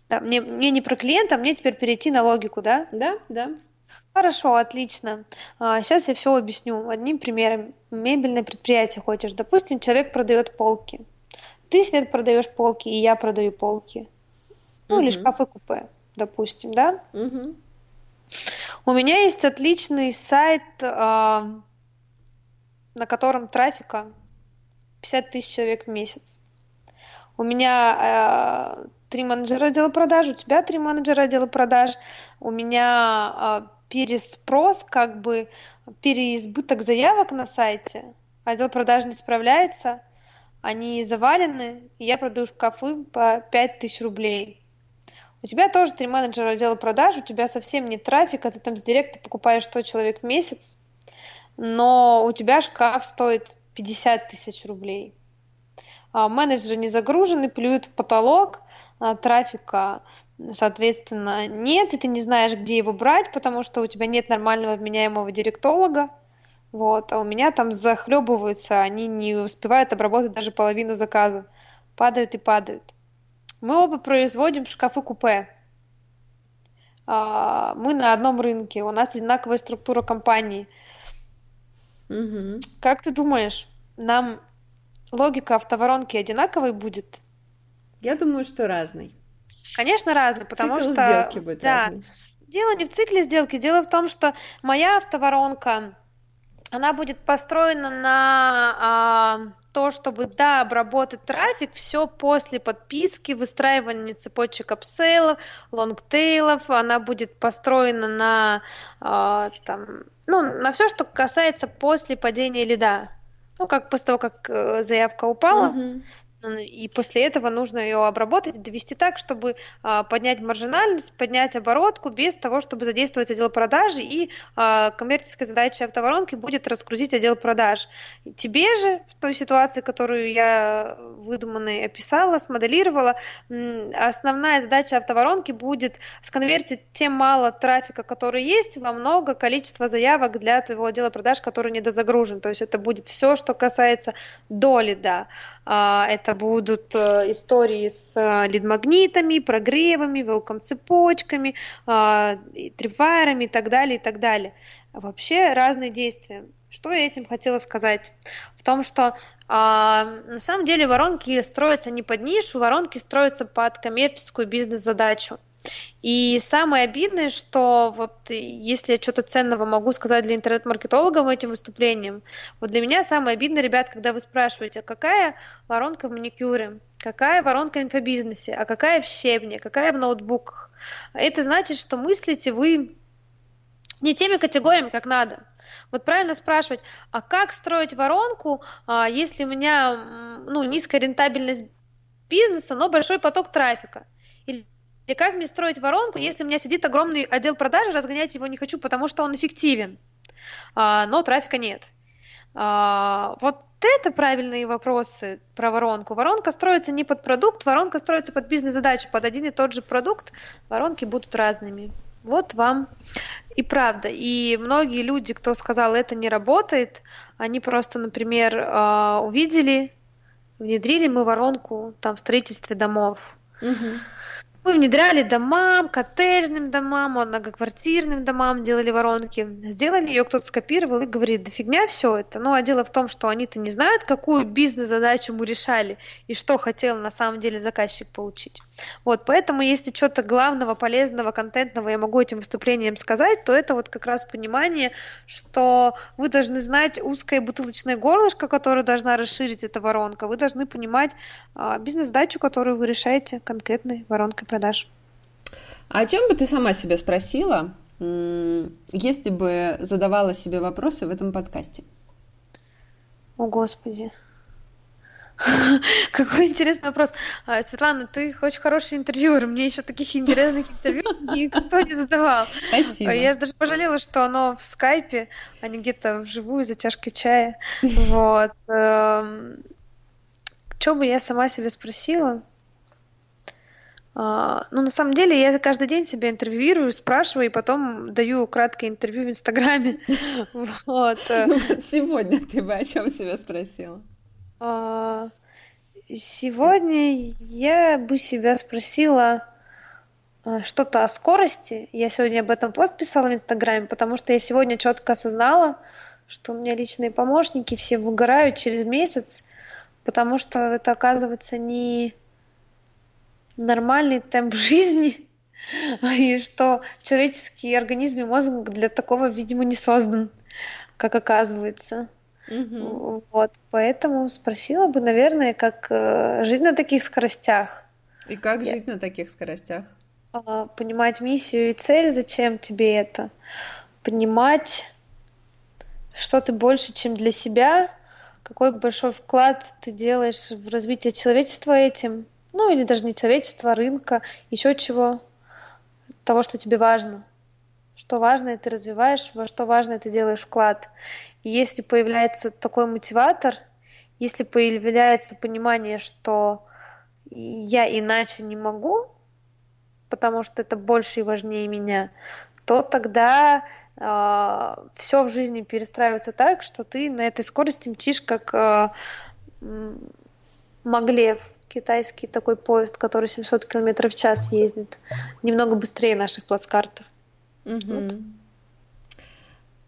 [0.10, 2.88] Да, мне, мне не про клиента, мне теперь перейти на логику, да?
[2.92, 3.56] Да, да.
[4.14, 5.26] Хорошо, отлично.
[5.60, 7.74] А, сейчас я все объясню одним примером.
[7.92, 9.34] Мебельное предприятие хочешь.
[9.34, 11.02] Допустим, человек продает полки.
[11.70, 14.08] Ты, Свет, продаешь полки, и я продаю полки.
[14.88, 15.04] Ну, угу.
[15.04, 17.04] или шкафы-купе, допустим, да?
[17.14, 17.56] Угу.
[18.86, 21.62] У меня есть отличный сайт, а,
[22.96, 24.08] на котором трафика
[25.02, 26.42] 50 тысяч человек в месяц.
[27.38, 31.92] У меня а, три менеджера отдела продаж, у тебя три менеджера отдела продаж,
[32.40, 35.48] у меня э, переспрос, как бы
[36.02, 40.02] переизбыток заявок на сайте, отдел продаж не справляется,
[40.62, 44.62] они завалены, и я продаю шкафы по 5000 рублей.
[45.44, 48.84] У тебя тоже три менеджера отдела продаж, у тебя совсем нет трафика, ты там с
[48.84, 50.78] директа покупаешь 100 человек в месяц,
[51.56, 55.14] но у тебя шкаф стоит 50 тысяч рублей.
[56.12, 58.67] А менеджеры не загружены, плюют в потолок, а,
[59.22, 60.02] трафика,
[60.52, 64.76] соответственно, нет, и ты не знаешь, где его брать, потому что у тебя нет нормального
[64.76, 66.10] вменяемого директолога,
[66.72, 71.46] вот, а у меня там захлебываются, они не успевают обработать даже половину заказа,
[71.96, 72.94] падают и падают.
[73.62, 75.50] Мы оба производим шкафы-купе.
[77.08, 80.68] А, мы на одном рынке, у нас одинаковая структура компании.
[82.10, 82.60] Угу.
[82.82, 84.42] Как ты думаешь, нам
[85.12, 87.22] логика автоворонки одинаковой будет?
[88.02, 89.16] Я думаю, что разный.
[89.76, 91.04] Конечно, разный, потому Цикл что...
[91.06, 92.04] сделки будет да, разный.
[92.48, 95.98] Дело не в цикле сделки, дело в том, что моя автоворонка,
[96.72, 99.40] она будет построена на а,
[99.74, 105.40] то, чтобы, да, обработать трафик, все после подписки, выстраивания цепочек upsell ов,
[105.72, 108.62] longtail ов, она будет построена на,
[109.02, 113.10] а, там, ну, на все, что касается после падения лида.
[113.60, 116.02] Ну, как после того, как э, заявка упала, uh-huh
[116.44, 122.36] и после этого нужно ее обработать, довести так, чтобы а, поднять маржинальность, поднять оборотку без
[122.36, 127.88] того, чтобы задействовать отдел продажи, и а, коммерческая задача автоворонки будет разгрузить отдел продаж.
[128.36, 133.16] Тебе же в той ситуации, которую я выдуманной описала, смоделировала,
[133.50, 140.62] основная задача автоворонки будет сконвертить те мало трафика, который есть, во много количество заявок для
[140.62, 142.42] твоего отдела продаж, который недозагружен.
[142.42, 144.14] То есть это будет все, что касается
[144.50, 145.28] доли, да.
[145.70, 151.56] А, это будут э, истории с э, лид-магнитами, прогревами, велком-цепочками,
[151.86, 152.38] а,
[152.76, 154.54] трипвайерами и так далее, и так далее.
[154.92, 156.46] Вообще разные действия.
[156.70, 158.12] Что я этим хотела сказать?
[158.58, 159.16] В том, что
[159.48, 165.40] а, на самом деле воронки строятся не под нишу, воронки строятся под коммерческую бизнес-задачу.
[166.02, 172.22] И самое обидное, что вот если я что-то ценного могу сказать для интернет-маркетологов этим выступлением,
[172.60, 175.36] вот для меня самое обидное, ребят, когда вы спрашиваете, а какая
[175.68, 180.72] воронка в маникюре, какая воронка в инфобизнесе, а какая в щебне, какая в ноутбуках.
[181.14, 182.96] Это значит, что мыслите вы
[184.00, 185.44] не теми категориями, как надо.
[185.92, 186.82] Вот правильно спрашивать,
[187.12, 189.96] а как строить воронку, а, если у меня
[190.46, 191.66] ну, низкая рентабельность
[192.30, 194.06] бизнеса, но большой поток трафика?
[194.46, 194.66] Или
[195.08, 198.58] и как мне строить воронку, если у меня сидит огромный отдел продажи, разгонять его не
[198.58, 199.98] хочу, потому что он эффективен,
[200.76, 201.92] а, но трафика нет.
[202.54, 206.14] А, вот это правильные вопросы про воронку.
[206.14, 210.34] Воронка строится не под продукт, воронка строится под бизнес-задачу, под один и тот же продукт.
[210.68, 211.92] Воронки будут разными.
[212.24, 212.90] Вот вам
[213.56, 214.10] и правда.
[214.12, 217.02] И многие люди, кто сказал, это не работает,
[217.38, 219.94] они просто, например, а, увидели,
[220.60, 223.38] внедрили мы воронку там в строительстве домов.
[223.62, 224.00] Угу.
[224.68, 229.48] Мы внедряли домам, коттеджным домам, многоквартирным домам, делали воронки.
[229.72, 232.40] Сделали ее, кто-то скопировал и говорит, да фигня все это.
[232.40, 235.98] Ну, а дело в том, что они-то не знают, какую бизнес-задачу мы решали
[236.28, 238.62] и что хотел на самом деле заказчик получить.
[239.06, 243.90] Вот, поэтому если что-то главного, полезного, контентного я могу этим выступлением сказать, то это вот
[243.90, 244.92] как раз понимание,
[245.26, 250.28] что вы должны знать узкое бутылочное горлышко, которое должна расширить эта воронка.
[250.28, 251.12] Вы должны понимать
[251.56, 254.88] а, бизнес-задачу, которую вы решаете конкретной воронкой продаж.
[255.90, 261.32] А о чем бы ты сама себя спросила, если бы задавала себе вопросы в этом
[261.32, 261.84] подкасте?
[263.38, 264.12] О, Господи.
[266.12, 267.14] Какой интересный вопрос.
[267.46, 269.46] А, Светлана, ты очень хороший интервьюер.
[269.46, 271.04] Мне еще таких интересных интервью
[271.36, 272.48] никто не задавал.
[272.70, 273.12] Спасибо.
[273.12, 275.30] Я же даже пожалела, что оно в скайпе,
[275.62, 277.58] а не где-то вживую за чашкой чая.
[277.82, 278.52] Вот.
[278.68, 279.58] Эм,
[280.80, 282.42] что бы я сама себе спросила?
[284.16, 288.88] А, ну, на самом деле, я каждый день себя интервьюирую, спрашиваю, и потом даю краткое
[288.88, 290.00] интервью в Инстаграме.
[290.88, 291.20] Вот.
[291.30, 294.02] Ну, вот сегодня ты бы о чем себя спросила?
[294.60, 295.30] А,
[296.10, 299.46] сегодня я бы себя спросила
[300.44, 301.90] а, что-то о скорости.
[301.92, 305.78] Я сегодня об этом пост писала в Инстаграме, потому что я сегодня четко осознала,
[306.28, 309.44] что у меня личные помощники все выгорают через месяц,
[310.04, 312.16] потому что это оказывается не
[313.58, 315.28] нормальный темп жизни,
[316.02, 320.30] и что человеческий организм и мозг для такого, видимо, не создан,
[320.98, 322.08] как оказывается.
[322.50, 323.24] Угу.
[323.32, 327.84] Вот, поэтому спросила бы, наверное, как э, жить на таких скоростях.
[328.28, 328.74] И как Я...
[328.74, 329.86] жить на таких скоростях?
[330.34, 333.30] Э, понимать миссию и цель, зачем тебе это.
[334.04, 334.86] Понимать,
[336.14, 337.92] что ты больше, чем для себя,
[338.44, 343.76] какой большой вклад ты делаешь в развитие человечества этим, ну или даже не человечества, а
[343.76, 345.22] рынка, еще чего,
[346.24, 347.24] того, что тебе важно.
[347.98, 350.88] Что важно, ты развиваешь, во что важно, ты делаешь вклад.
[351.42, 353.56] И если появляется такой мотиватор,
[354.20, 356.68] если появляется понимание, что
[357.26, 359.08] я иначе не могу,
[360.12, 362.12] потому что это больше и важнее меня,
[362.66, 363.62] то тогда э,
[364.00, 368.90] а, все в жизни перестраивается так, что ты на этой скорости мчишь, как э,
[370.84, 375.00] Маглев, китайский такой поезд, который 700 км в час ездит,
[375.42, 377.08] немного быстрее наших плацкартов.
[377.68, 377.94] Угу.
[377.94, 378.16] Вот.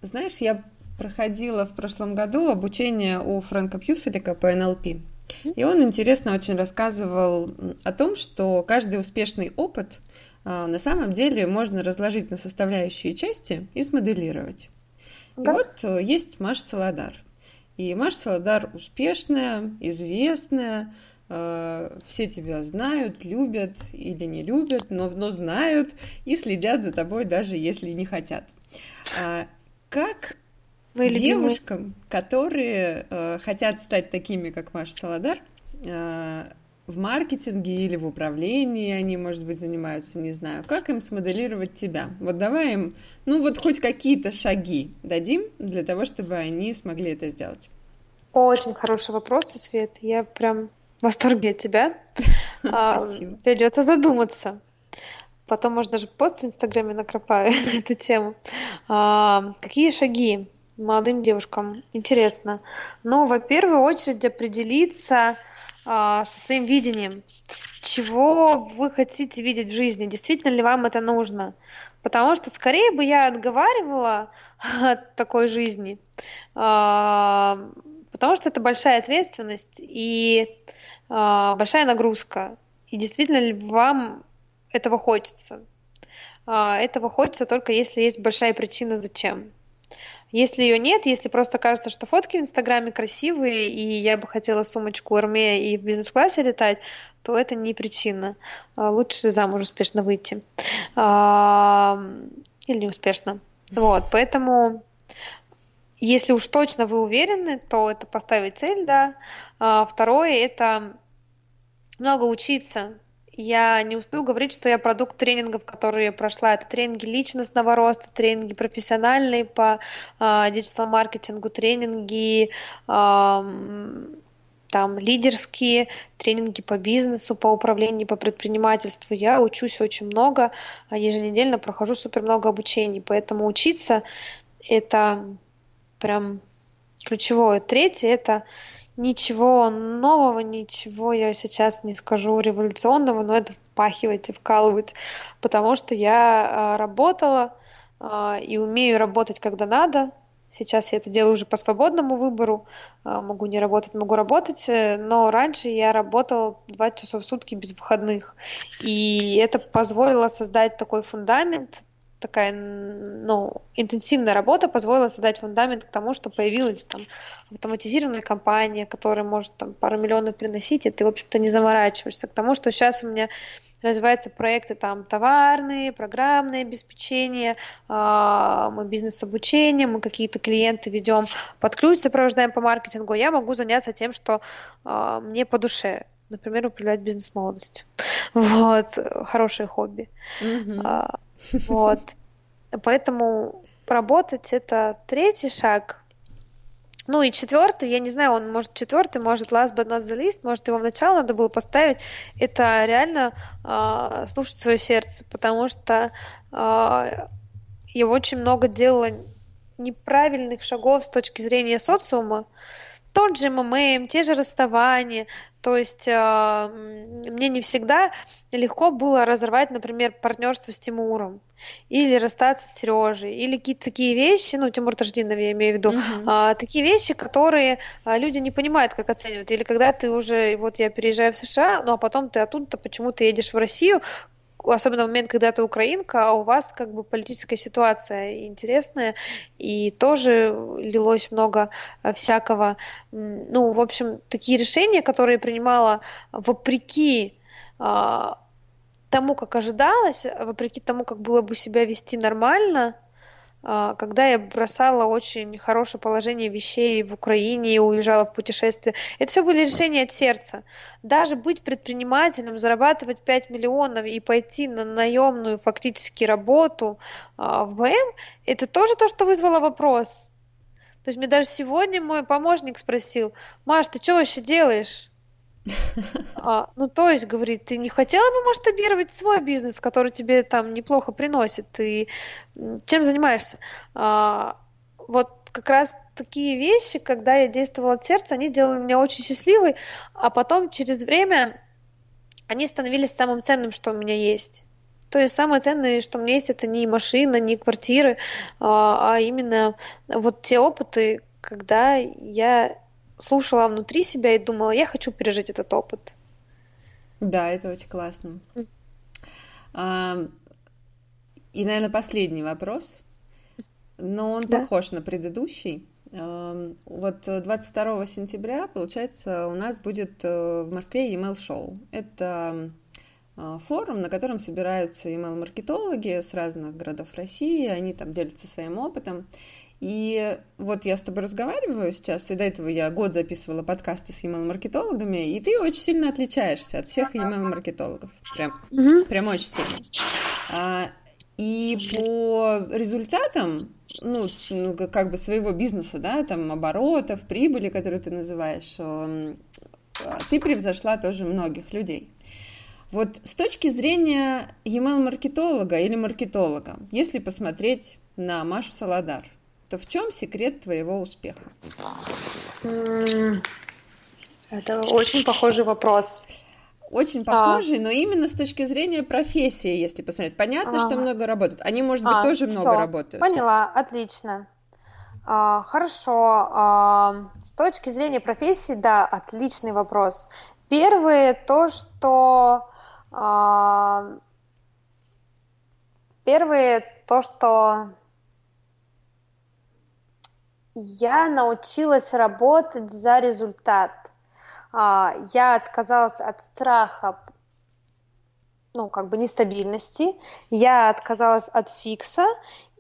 [0.01, 0.63] Знаешь, я
[0.97, 5.01] проходила в прошлом году обучение у Фрэнка Пьюселика по НЛП.
[5.55, 7.53] И он интересно очень рассказывал
[7.83, 9.99] о том, что каждый успешный опыт
[10.43, 14.69] а, на самом деле можно разложить на составляющие части и смоделировать.
[15.37, 15.51] Да.
[15.51, 17.13] И вот э, есть Маша Саладар.
[17.77, 20.93] И Маша Саладар успешная, известная,
[21.29, 25.91] все тебя знают, любят или не любят, но, но знают
[26.25, 28.45] и следят за тобой, даже если не хотят.
[29.21, 29.47] А
[29.89, 30.37] как
[30.95, 31.95] Мои девушкам, любимые.
[32.09, 35.39] которые э, хотят стать такими, как Маша Саладар,
[35.83, 36.45] э,
[36.87, 42.09] в маркетинге или в управлении они, может быть, занимаются, не знаю, как им смоделировать тебя?
[42.19, 47.29] Вот давай им, ну вот хоть какие-то шаги дадим для того, чтобы они смогли это
[47.29, 47.69] сделать.
[48.33, 49.91] Очень хороший вопрос, Свет.
[50.01, 50.69] Я прям
[50.99, 51.97] в восторге от тебя.
[52.61, 53.37] А, Спасибо.
[53.37, 54.59] Придется задуматься.
[55.47, 58.35] Потом, может, даже пост в Инстаграме накропаю на эту тему.
[58.89, 60.49] А, какие шаги?
[60.79, 61.83] молодым девушкам?
[61.93, 62.61] Интересно.
[63.03, 65.35] Ну, во первую очередь определиться
[65.85, 67.23] а, со своим видением.
[67.81, 70.05] Чего вы хотите видеть в жизни?
[70.05, 71.53] Действительно ли вам это нужно?
[72.01, 74.31] Потому что скорее бы я отговаривала
[74.81, 75.99] от такой жизни,
[76.55, 77.59] а,
[78.11, 80.47] потому что это большая ответственность и
[81.09, 82.55] большая нагрузка.
[82.87, 84.23] И действительно ли вам
[84.71, 85.61] этого хочется?
[86.45, 89.51] А, этого хочется только если есть большая причина зачем.
[90.31, 94.63] Если ее нет, если просто кажется, что фотки в Инстаграме красивые, и я бы хотела
[94.63, 96.79] сумочку Арме и в бизнес-классе летать,
[97.23, 98.35] то это не причина.
[98.75, 100.41] А, лучше замуж успешно выйти.
[100.95, 101.99] А,
[102.67, 103.39] или не успешно.
[103.71, 104.83] Вот, поэтому
[105.99, 109.15] если уж точно вы уверены, то это поставить цель, да.
[109.59, 110.97] А, второе– это
[111.99, 112.93] много учиться,
[113.41, 116.55] я не успею говорить, что я продукт тренингов, которые я прошла.
[116.55, 119.79] Это тренинги личностного роста, тренинги профессиональные по
[120.19, 122.49] диджитал-маркетингу, тренинги
[122.85, 125.87] там лидерские
[126.17, 129.15] тренинги по бизнесу, по управлению, по предпринимательству.
[129.15, 130.51] Я учусь очень много,
[130.89, 134.03] а еженедельно прохожу супер много обучений, поэтому учиться
[134.67, 135.25] это
[135.99, 136.41] прям
[137.05, 137.59] ключевое.
[137.59, 138.43] Третье это
[138.99, 144.93] Ничего нового, ничего я сейчас не скажу революционного, но это впахивать и вкалывать,
[145.39, 147.53] потому что я а, работала
[148.01, 150.11] а, и умею работать, когда надо,
[150.51, 152.65] Сейчас я это делаю уже по свободному выбору.
[153.03, 154.67] А, могу не работать, могу работать.
[154.67, 158.35] Э, но раньше я работала 20 часов в сутки без выходных.
[158.81, 161.83] И это позволило создать такой фундамент,
[162.19, 167.01] такая, ну, интенсивная работа позволила создать фундамент к тому, что появилась там
[167.51, 172.27] автоматизированная компания, которая может там пару миллионов приносить, и ты, в общем-то, не заморачиваешься.
[172.27, 173.29] К тому, что сейчас у меня
[173.81, 177.55] развиваются проекты там товарные, программное обеспечение,
[177.87, 181.25] э, мы бизнес-обучение, мы какие-то клиенты ведем
[181.59, 184.41] под ключ, сопровождаем по маркетингу, я могу заняться тем, что
[184.83, 187.85] э, мне по душе, например, управлять бизнес-молодостью.
[188.33, 188.87] Вот,
[189.25, 190.07] хорошее хобби.
[190.41, 191.19] Mm-hmm.
[191.67, 191.99] Вот.
[192.83, 196.03] Поэтому работать это третий шаг,
[197.07, 200.41] ну и четвертый, я не знаю, он может четвертый, может last but not the least,
[200.43, 201.97] может его в начало надо было поставить.
[202.39, 203.33] Это реально
[203.65, 206.11] э, слушать свое сердце, потому что
[206.51, 207.27] э,
[207.87, 209.09] я очень много делала
[209.79, 212.45] неправильных шагов с точки зрения социума.
[213.11, 215.25] Тот же МММ, те же расставания,
[215.61, 216.69] то есть э,
[217.25, 218.11] мне не всегда
[218.51, 221.41] легко было разорвать, например, партнерство с Тимуром
[221.89, 225.91] или расстаться с Сережей, или какие-то такие вещи, ну, Тимур Таждинов я имею в виду,
[225.91, 226.51] uh-huh.
[226.51, 229.51] э, такие вещи, которые э, люди не понимают, как оценивать.
[229.51, 233.23] Или когда ты уже, вот я переезжаю в США, ну, а потом ты оттуда почему-то
[233.23, 234.01] едешь в Россию,
[234.63, 239.15] особенно в момент, когда ты украинка, а у вас как бы политическая ситуация интересная,
[239.57, 241.69] и тоже лилось много
[242.03, 242.77] э, всякого.
[243.11, 246.01] Ну, в общем, такие решения, которые принимала
[246.31, 247.33] вопреки
[247.79, 248.39] а,
[249.09, 252.95] тому, как ожидалось, вопреки тому, как было бы себя вести нормально–
[253.61, 258.95] когда я бросала очень хорошее положение вещей в Украине и уезжала в путешествие.
[259.19, 260.63] Это все были решения от сердца.
[261.03, 266.99] Даже быть предпринимателем, зарабатывать 5 миллионов и пойти на наемную фактически работу
[267.37, 270.33] а, в БМ, это тоже то, что вызвало вопрос.
[271.03, 273.33] То есть мне даже сегодня мой помощник спросил,
[273.65, 275.09] Маш, ты что вообще делаешь?
[276.35, 280.73] А, ну, то есть, говорит, ты не хотела бы масштабировать свой бизнес, который тебе там
[280.73, 281.67] неплохо приносит?
[281.71, 282.07] Ты
[282.85, 283.59] чем занимаешься?
[283.93, 284.57] А,
[284.97, 289.75] вот как раз такие вещи, когда я действовала от сердца, они делали меня очень счастливой,
[290.13, 291.61] а потом через время
[292.47, 294.63] они становились самым ценным, что у меня есть.
[295.09, 298.17] То есть самое ценное, что у меня есть, это не машина, не квартиры,
[298.59, 299.75] а, а именно
[300.07, 302.77] вот те опыты, когда я
[303.19, 306.15] слушала внутри себя и думала, я хочу пережить этот опыт.
[307.19, 308.39] Да, это очень классно.
[309.73, 310.27] А,
[311.53, 313.01] и, наверное, последний вопрос,
[313.97, 314.61] но он да?
[314.61, 315.87] похож на предыдущий.
[316.11, 321.77] А, вот 22 сентября, получается, у нас будет э, в Москве email шоу.
[321.91, 322.71] Это
[323.41, 329.27] а, форум, на котором собираются email-маркетологи с разных городов России, они там делятся своим опытом.
[329.79, 334.23] И вот я с тобой разговариваю сейчас, и до этого я год записывала подкасты с
[334.23, 338.11] email-маркетологами, и ты очень сильно отличаешься от всех email-маркетологов.
[338.35, 339.07] Прям, mm-hmm.
[339.07, 339.79] прям очень сильно.
[340.51, 340.91] А,
[341.37, 343.59] и по результатам,
[344.03, 348.75] ну, ну, как бы своего бизнеса, да, там, оборотов, прибыли, которые ты называешь,
[350.29, 352.09] ты превзошла тоже многих людей.
[352.91, 359.25] Вот с точки зрения email-маркетолога или маркетолога, если посмотреть на Машу Саладар–
[359.69, 361.41] то в чем секрет твоего успеха?
[364.49, 366.27] Это очень похожий вопрос.
[366.89, 367.81] Очень похожий, а.
[367.81, 370.35] но именно с точки зрения профессии, если посмотреть.
[370.35, 370.87] Понятно, а.
[370.87, 371.61] что много работают.
[371.61, 372.79] Они, может быть, а, тоже много всё.
[372.79, 373.21] работают.
[373.21, 374.47] Поняла, отлично.
[375.23, 376.49] А, хорошо.
[376.51, 380.29] А, с точки зрения профессии, да, отличный вопрос.
[380.67, 382.67] Первое то, что
[383.11, 384.17] а,
[386.23, 387.89] первое то, что
[390.75, 393.91] я научилась работать за результат.
[394.71, 397.19] А, я отказалась от страха,
[398.75, 400.15] ну, как бы нестабильности,
[400.49, 402.25] я отказалась от фикса,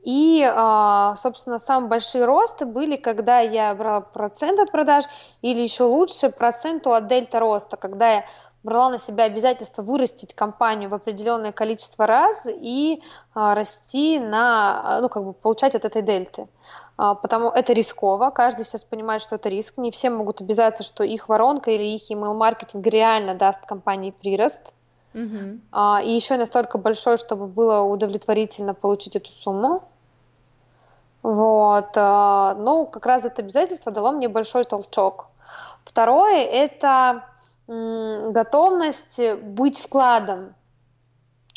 [0.03, 5.05] и, а, собственно, самые большие росты были, когда я брала процент от продаж,
[5.41, 8.25] или еще лучше проценту от дельта роста, когда я
[8.63, 13.01] брала на себя обязательство вырастить компанию в определенное количество раз и
[13.33, 16.47] а, расти на, ну, как бы получать от этой дельты.
[17.01, 21.05] А, потому это рисково, каждый сейчас понимает, что это риск, не все могут обязаться, что
[21.05, 24.73] их воронка или их email-маркетинг реально даст компании прирост,
[25.13, 26.03] mm-hmm.
[26.03, 29.81] и еще настолько большой, чтобы было удовлетворительно получить эту сумму.
[31.23, 35.27] Вот, а, ну, как раз это обязательство дало мне большой толчок.
[35.85, 37.23] Второе– это
[37.67, 40.53] готовность быть вкладом.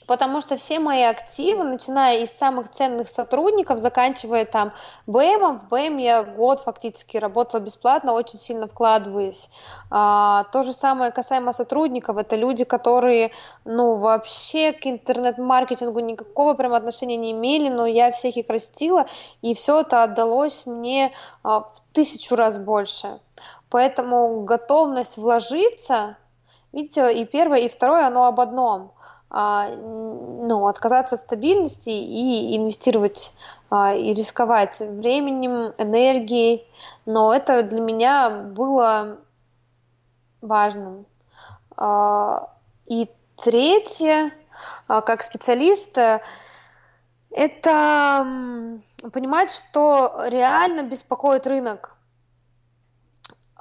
[0.07, 4.73] Потому что все мои активы, начиная из самых ценных сотрудников, заканчивая там
[5.07, 9.51] БМом, в БМ я год фактически работала бесплатно, очень сильно вкладываясь.
[9.91, 13.33] А, то же самое касаемо сотрудников, это люди, которые,
[13.65, 19.07] ну, вообще к интернет-маркетингу никакого прям отношения не имели, но я всех их растила,
[19.41, 23.21] и все это отдалось мне а, в тысячу раз больше.
[23.71, 26.17] Поэтому готовность вложиться,
[26.73, 28.93] видите, и первое, и второе, оно об одном–
[29.33, 33.33] ну, отказаться от стабильности и инвестировать
[33.71, 36.67] а, и рисковать временем, энергией.
[37.07, 39.19] Но это для меня было
[40.43, 41.07] важным.
[41.77, 42.51] А,
[42.87, 43.09] и
[43.43, 44.33] третье,
[44.87, 46.21] как специалиста,
[47.31, 48.27] это
[49.13, 51.97] понимать, что реально беспокоит рынок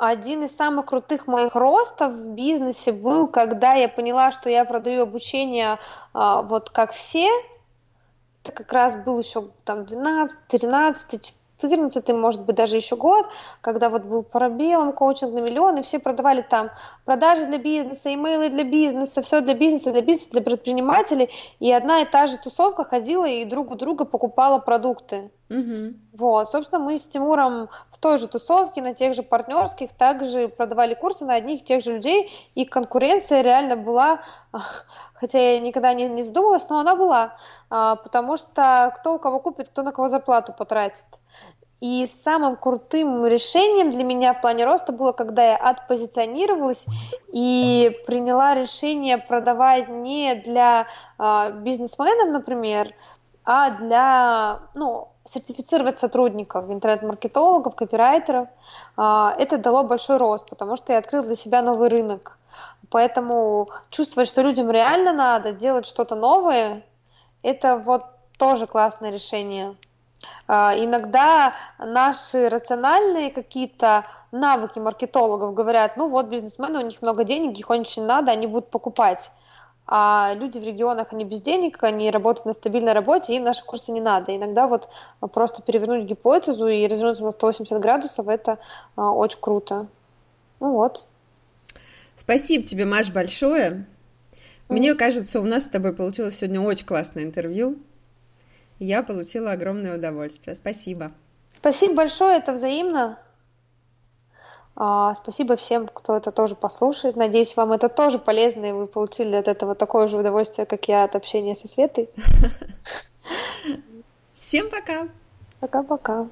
[0.01, 5.03] один из самых крутых моих ростов в бизнесе был, когда я поняла, что я продаю
[5.03, 5.77] обучение
[6.13, 7.29] а, вот как все.
[8.43, 13.28] Это как раз был еще там 12, 13, 14, может быть, даже еще год,
[13.62, 16.70] когда вот был парабелом, коучинг на миллион, и все продавали там
[17.05, 22.01] продажи для бизнеса, имейлы для бизнеса, все для бизнеса, для бизнеса, для предпринимателей, и одна
[22.01, 25.32] и та же тусовка ходила и друг у друга покупала продукты.
[25.51, 25.93] Угу.
[26.14, 30.93] Вот, собственно, мы с Тимуром в той же тусовке, на тех же партнерских, также продавали
[30.93, 34.22] курсы на одних и тех же людей, и конкуренция реально была,
[35.14, 37.36] хотя я никогда не, не задумывалась, но она была,
[37.70, 41.03] а, потому что кто у кого купит, кто на кого зарплату потратит.
[41.82, 46.86] И самым крутым решением для меня в плане роста было, когда я отпозиционировалась
[47.34, 50.86] и приняла решение продавать не для
[51.17, 52.93] э, бизнесменов, например,
[53.43, 58.47] а для, ну, сертифицировать сотрудников, интернет-маркетологов, копирайтеров.
[58.95, 62.38] Э, это дало большой рост, потому что я открыла для себя новый рынок.
[62.91, 66.84] Поэтому чувствовать, что людям реально надо делать что-то новое,
[67.41, 68.05] это вот
[68.38, 69.75] тоже классное решение.
[70.47, 77.57] А, иногда наши рациональные какие-то навыки маркетологов говорят, ну вот бизнесмены, у них много денег,
[77.57, 79.32] их очень надо, они будут покупать.
[79.88, 83.91] А люди в регионах, они без денег, они работают на стабильной работе, им наши курсы
[83.91, 84.36] не надо.
[84.36, 84.88] Иногда вот
[85.34, 88.57] просто перевернуть гипотезу и развернуться на 180 градусов, это
[88.95, 89.88] а, очень круто.
[90.59, 91.05] Ну вот.
[92.15, 93.86] Спасибо тебе, Маш, большое.
[94.69, 97.78] Мне кажется, у нас с тобой получилось сегодня очень классное интервью.
[98.82, 100.55] Я получила огромное удовольствие.
[100.55, 101.11] Спасибо.
[101.49, 103.19] Спасибо большое, это взаимно.
[104.75, 107.15] А, спасибо всем, кто это тоже послушает.
[107.15, 111.03] Надеюсь, вам это тоже полезно, и вы получили от этого такое же удовольствие, как я
[111.03, 112.09] от общения со Светой.
[114.39, 115.09] Всем пока.
[115.59, 116.27] Пока-пока.